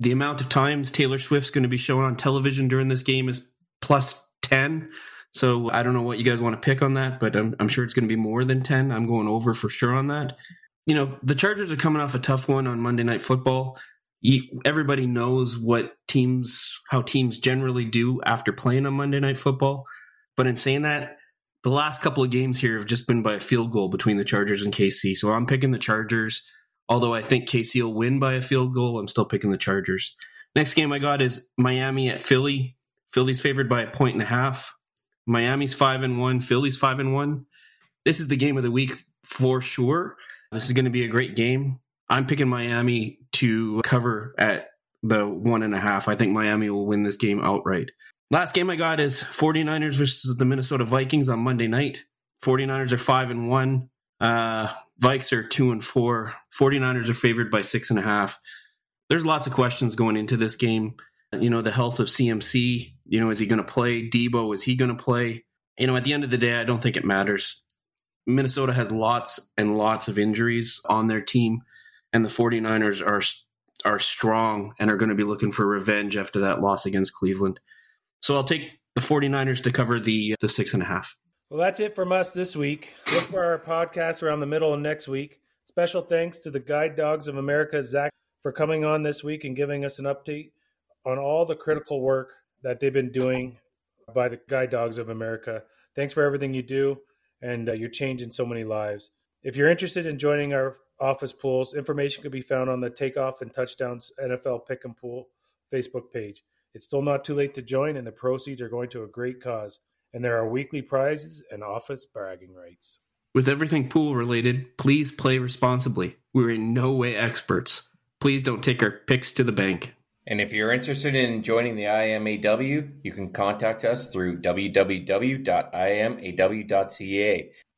The 0.00 0.12
amount 0.12 0.40
of 0.40 0.48
times 0.48 0.90
Taylor 0.90 1.18
Swift's 1.18 1.50
going 1.50 1.62
to 1.62 1.68
be 1.68 1.76
shown 1.76 2.04
on 2.04 2.16
television 2.16 2.68
during 2.68 2.88
this 2.88 3.02
game 3.02 3.28
is 3.28 3.50
plus 3.80 4.26
10. 4.42 4.90
So 5.34 5.70
I 5.70 5.82
don't 5.82 5.94
know 5.94 6.02
what 6.02 6.18
you 6.18 6.24
guys 6.24 6.40
want 6.40 6.60
to 6.60 6.64
pick 6.64 6.82
on 6.82 6.94
that, 6.94 7.20
but 7.20 7.36
I'm, 7.36 7.54
I'm 7.60 7.68
sure 7.68 7.84
it's 7.84 7.94
going 7.94 8.08
to 8.08 8.14
be 8.14 8.20
more 8.20 8.44
than 8.44 8.62
10. 8.62 8.92
I'm 8.92 9.06
going 9.06 9.28
over 9.28 9.54
for 9.54 9.68
sure 9.68 9.94
on 9.94 10.08
that. 10.08 10.36
You 10.86 10.94
know, 10.94 11.18
the 11.22 11.34
Chargers 11.34 11.70
are 11.70 11.76
coming 11.76 12.00
off 12.00 12.14
a 12.14 12.18
tough 12.18 12.48
one 12.48 12.66
on 12.66 12.80
Monday 12.80 13.02
Night 13.02 13.22
Football. 13.22 13.78
Everybody 14.64 15.06
knows 15.06 15.58
what 15.58 15.92
teams, 16.08 16.80
how 16.90 17.02
teams 17.02 17.38
generally 17.38 17.84
do 17.84 18.20
after 18.24 18.52
playing 18.52 18.86
on 18.86 18.94
Monday 18.94 19.20
Night 19.20 19.36
Football. 19.36 19.84
But 20.36 20.46
in 20.46 20.56
saying 20.56 20.82
that, 20.82 21.16
the 21.62 21.70
last 21.70 22.02
couple 22.02 22.22
of 22.22 22.30
games 22.30 22.58
here 22.58 22.76
have 22.76 22.86
just 22.86 23.06
been 23.06 23.22
by 23.22 23.34
a 23.34 23.40
field 23.40 23.72
goal 23.72 23.88
between 23.88 24.16
the 24.16 24.24
Chargers 24.24 24.62
and 24.62 24.72
KC. 24.72 25.16
So 25.16 25.30
I'm 25.30 25.46
picking 25.46 25.70
the 25.70 25.78
Chargers. 25.78 26.48
Although 26.88 27.12
I 27.12 27.20
think 27.20 27.48
KC 27.48 27.82
will 27.82 27.94
win 27.94 28.18
by 28.18 28.34
a 28.34 28.40
field 28.40 28.74
goal, 28.74 28.98
I'm 28.98 29.08
still 29.08 29.26
picking 29.26 29.50
the 29.50 29.58
Chargers. 29.58 30.16
Next 30.56 30.74
game 30.74 30.92
I 30.92 30.98
got 30.98 31.20
is 31.20 31.48
Miami 31.58 32.08
at 32.08 32.22
Philly. 32.22 32.76
Philly's 33.12 33.40
favored 33.40 33.68
by 33.68 33.82
a 33.82 33.90
point 33.90 34.14
and 34.14 34.22
a 34.22 34.26
half. 34.26 34.74
Miami's 35.26 35.74
five 35.74 36.02
and 36.02 36.18
one. 36.18 36.40
Philly's 36.40 36.76
five 36.76 37.00
and 37.00 37.12
one. 37.12 37.44
This 38.04 38.20
is 38.20 38.28
the 38.28 38.36
game 38.36 38.56
of 38.56 38.62
the 38.62 38.70
week 38.70 38.92
for 39.24 39.60
sure. 39.60 40.16
This 40.52 40.64
is 40.64 40.72
going 40.72 40.86
to 40.86 40.90
be 40.90 41.04
a 41.04 41.08
great 41.08 41.36
game. 41.36 41.80
I'm 42.08 42.26
picking 42.26 42.48
Miami 42.48 43.18
to 43.32 43.80
cover 43.82 44.34
at 44.38 44.68
the 45.02 45.26
one 45.26 45.62
and 45.62 45.74
a 45.74 45.78
half. 45.78 46.08
I 46.08 46.14
think 46.14 46.32
Miami 46.32 46.70
will 46.70 46.86
win 46.86 47.02
this 47.02 47.16
game 47.16 47.40
outright. 47.40 47.90
Last 48.30 48.54
game 48.54 48.68
I 48.70 48.76
got 48.76 49.00
is 49.00 49.20
49ers 49.20 49.94
versus 49.94 50.36
the 50.36 50.44
Minnesota 50.44 50.84
Vikings 50.84 51.28
on 51.28 51.40
Monday 51.40 51.68
night. 51.68 52.04
49ers 52.44 52.92
are 52.92 52.98
five 52.98 53.30
and 53.30 53.48
one. 53.48 53.90
Uh, 54.20 54.68
Vikes 55.02 55.32
are 55.32 55.42
two 55.42 55.72
and 55.72 55.82
four. 55.82 56.34
49ers 56.58 57.08
are 57.08 57.14
favored 57.14 57.50
by 57.50 57.62
six 57.62 57.90
and 57.90 57.98
a 57.98 58.02
half. 58.02 58.40
There's 59.08 59.24
lots 59.24 59.46
of 59.46 59.54
questions 59.54 59.94
going 59.94 60.16
into 60.16 60.36
this 60.36 60.56
game 60.56 60.96
you 61.32 61.50
know, 61.50 61.62
the 61.62 61.70
health 61.70 62.00
of 62.00 62.06
CMC. 62.06 62.94
You 63.06 63.20
know, 63.20 63.30
is 63.30 63.38
he 63.38 63.46
going 63.46 63.58
to 63.58 63.64
play? 63.64 64.08
Deebo, 64.08 64.54
is 64.54 64.62
he 64.62 64.76
going 64.76 64.94
to 64.94 65.02
play? 65.02 65.44
You 65.78 65.86
know, 65.86 65.96
at 65.96 66.04
the 66.04 66.12
end 66.12 66.24
of 66.24 66.30
the 66.30 66.38
day, 66.38 66.54
I 66.54 66.64
don't 66.64 66.82
think 66.82 66.96
it 66.96 67.04
matters. 67.04 67.62
Minnesota 68.26 68.72
has 68.72 68.90
lots 68.90 69.52
and 69.56 69.76
lots 69.76 70.08
of 70.08 70.18
injuries 70.18 70.80
on 70.86 71.08
their 71.08 71.20
team, 71.20 71.62
and 72.12 72.24
the 72.24 72.30
49ers 72.30 73.06
are 73.06 73.22
are 73.84 73.98
strong 73.98 74.74
and 74.80 74.90
are 74.90 74.96
going 74.96 75.08
to 75.08 75.14
be 75.14 75.24
looking 75.24 75.52
for 75.52 75.66
revenge 75.66 76.16
after 76.16 76.40
that 76.40 76.60
loss 76.60 76.84
against 76.84 77.14
Cleveland. 77.14 77.60
So 78.20 78.34
I'll 78.34 78.44
take 78.44 78.78
the 78.94 79.00
49ers 79.00 79.62
to 79.62 79.72
cover 79.72 80.00
the 80.00 80.34
the 80.40 80.48
six 80.48 80.74
and 80.74 80.82
a 80.82 80.86
half. 80.86 81.16
Well, 81.50 81.60
that's 81.60 81.80
it 81.80 81.94
from 81.94 82.12
us 82.12 82.32
this 82.32 82.54
week. 82.54 82.94
Look 83.14 83.24
for 83.24 83.44
our 83.44 83.58
podcast 83.58 84.22
around 84.22 84.40
the 84.40 84.46
middle 84.46 84.74
of 84.74 84.80
next 84.80 85.08
week. 85.08 85.40
Special 85.66 86.02
thanks 86.02 86.40
to 86.40 86.50
the 86.50 86.60
Guide 86.60 86.96
Dogs 86.96 87.28
of 87.28 87.38
America, 87.38 87.82
Zack, 87.82 88.12
for 88.42 88.52
coming 88.52 88.84
on 88.84 89.02
this 89.02 89.24
week 89.24 89.44
and 89.44 89.56
giving 89.56 89.84
us 89.84 89.98
an 89.98 90.04
update 90.04 90.50
on 91.06 91.18
all 91.18 91.46
the 91.46 91.56
critical 91.56 92.02
work 92.02 92.32
that 92.62 92.80
they've 92.80 92.92
been 92.92 93.12
doing 93.12 93.56
by 94.14 94.28
the 94.28 94.40
Guide 94.48 94.70
Dogs 94.70 94.98
of 94.98 95.08
America. 95.08 95.62
Thanks 95.94 96.12
for 96.12 96.22
everything 96.22 96.52
you 96.52 96.62
do, 96.62 96.98
and 97.40 97.68
uh, 97.68 97.72
you're 97.72 97.88
changing 97.88 98.30
so 98.30 98.44
many 98.44 98.64
lives. 98.64 99.10
If 99.42 99.56
you're 99.56 99.70
interested 99.70 100.04
in 100.04 100.18
joining 100.18 100.52
our 100.52 100.76
office 101.00 101.32
pools, 101.32 101.74
information 101.74 102.22
can 102.22 102.30
be 102.30 102.40
found 102.40 102.68
on 102.70 102.80
the 102.80 102.90
Takeoff 102.90 103.42
and 103.42 103.52
Touchdowns 103.52 104.12
NFL 104.22 104.66
Pick 104.66 104.84
and 104.84 104.96
Pool 104.96 105.28
Facebook 105.72 106.10
page. 106.12 106.44
It's 106.74 106.84
still 106.84 107.02
not 107.02 107.24
too 107.24 107.34
late 107.34 107.54
to 107.54 107.62
join, 107.62 107.96
and 107.96 108.06
the 108.06 108.12
proceeds 108.12 108.60
are 108.60 108.68
going 108.68 108.90
to 108.90 109.02
a 109.02 109.08
great 109.08 109.40
cause. 109.40 109.80
And 110.12 110.24
there 110.24 110.36
are 110.38 110.48
weekly 110.48 110.82
prizes 110.82 111.42
and 111.50 111.62
office 111.62 112.06
bragging 112.06 112.54
rights. 112.54 112.98
With 113.34 113.48
everything 113.48 113.88
pool 113.88 114.16
related, 114.16 114.76
please 114.78 115.12
play 115.12 115.38
responsibly. 115.38 116.16
We're 116.32 116.50
in 116.50 116.72
no 116.72 116.92
way 116.92 117.14
experts. 117.14 117.88
Please 118.20 118.42
don't 118.42 118.64
take 118.64 118.82
our 118.82 118.90
picks 118.90 119.32
to 119.32 119.44
the 119.44 119.52
bank. 119.52 119.94
And 120.26 120.40
if 120.40 120.52
you're 120.52 120.72
interested 120.72 121.14
in 121.14 121.42
joining 121.42 121.76
the 121.76 121.84
IAMAW, 121.84 122.90
you 123.02 123.12
can 123.12 123.32
contact 123.32 123.84
us 123.84 124.08
through 124.08 124.40
www.iamaw.ca. 124.40 125.42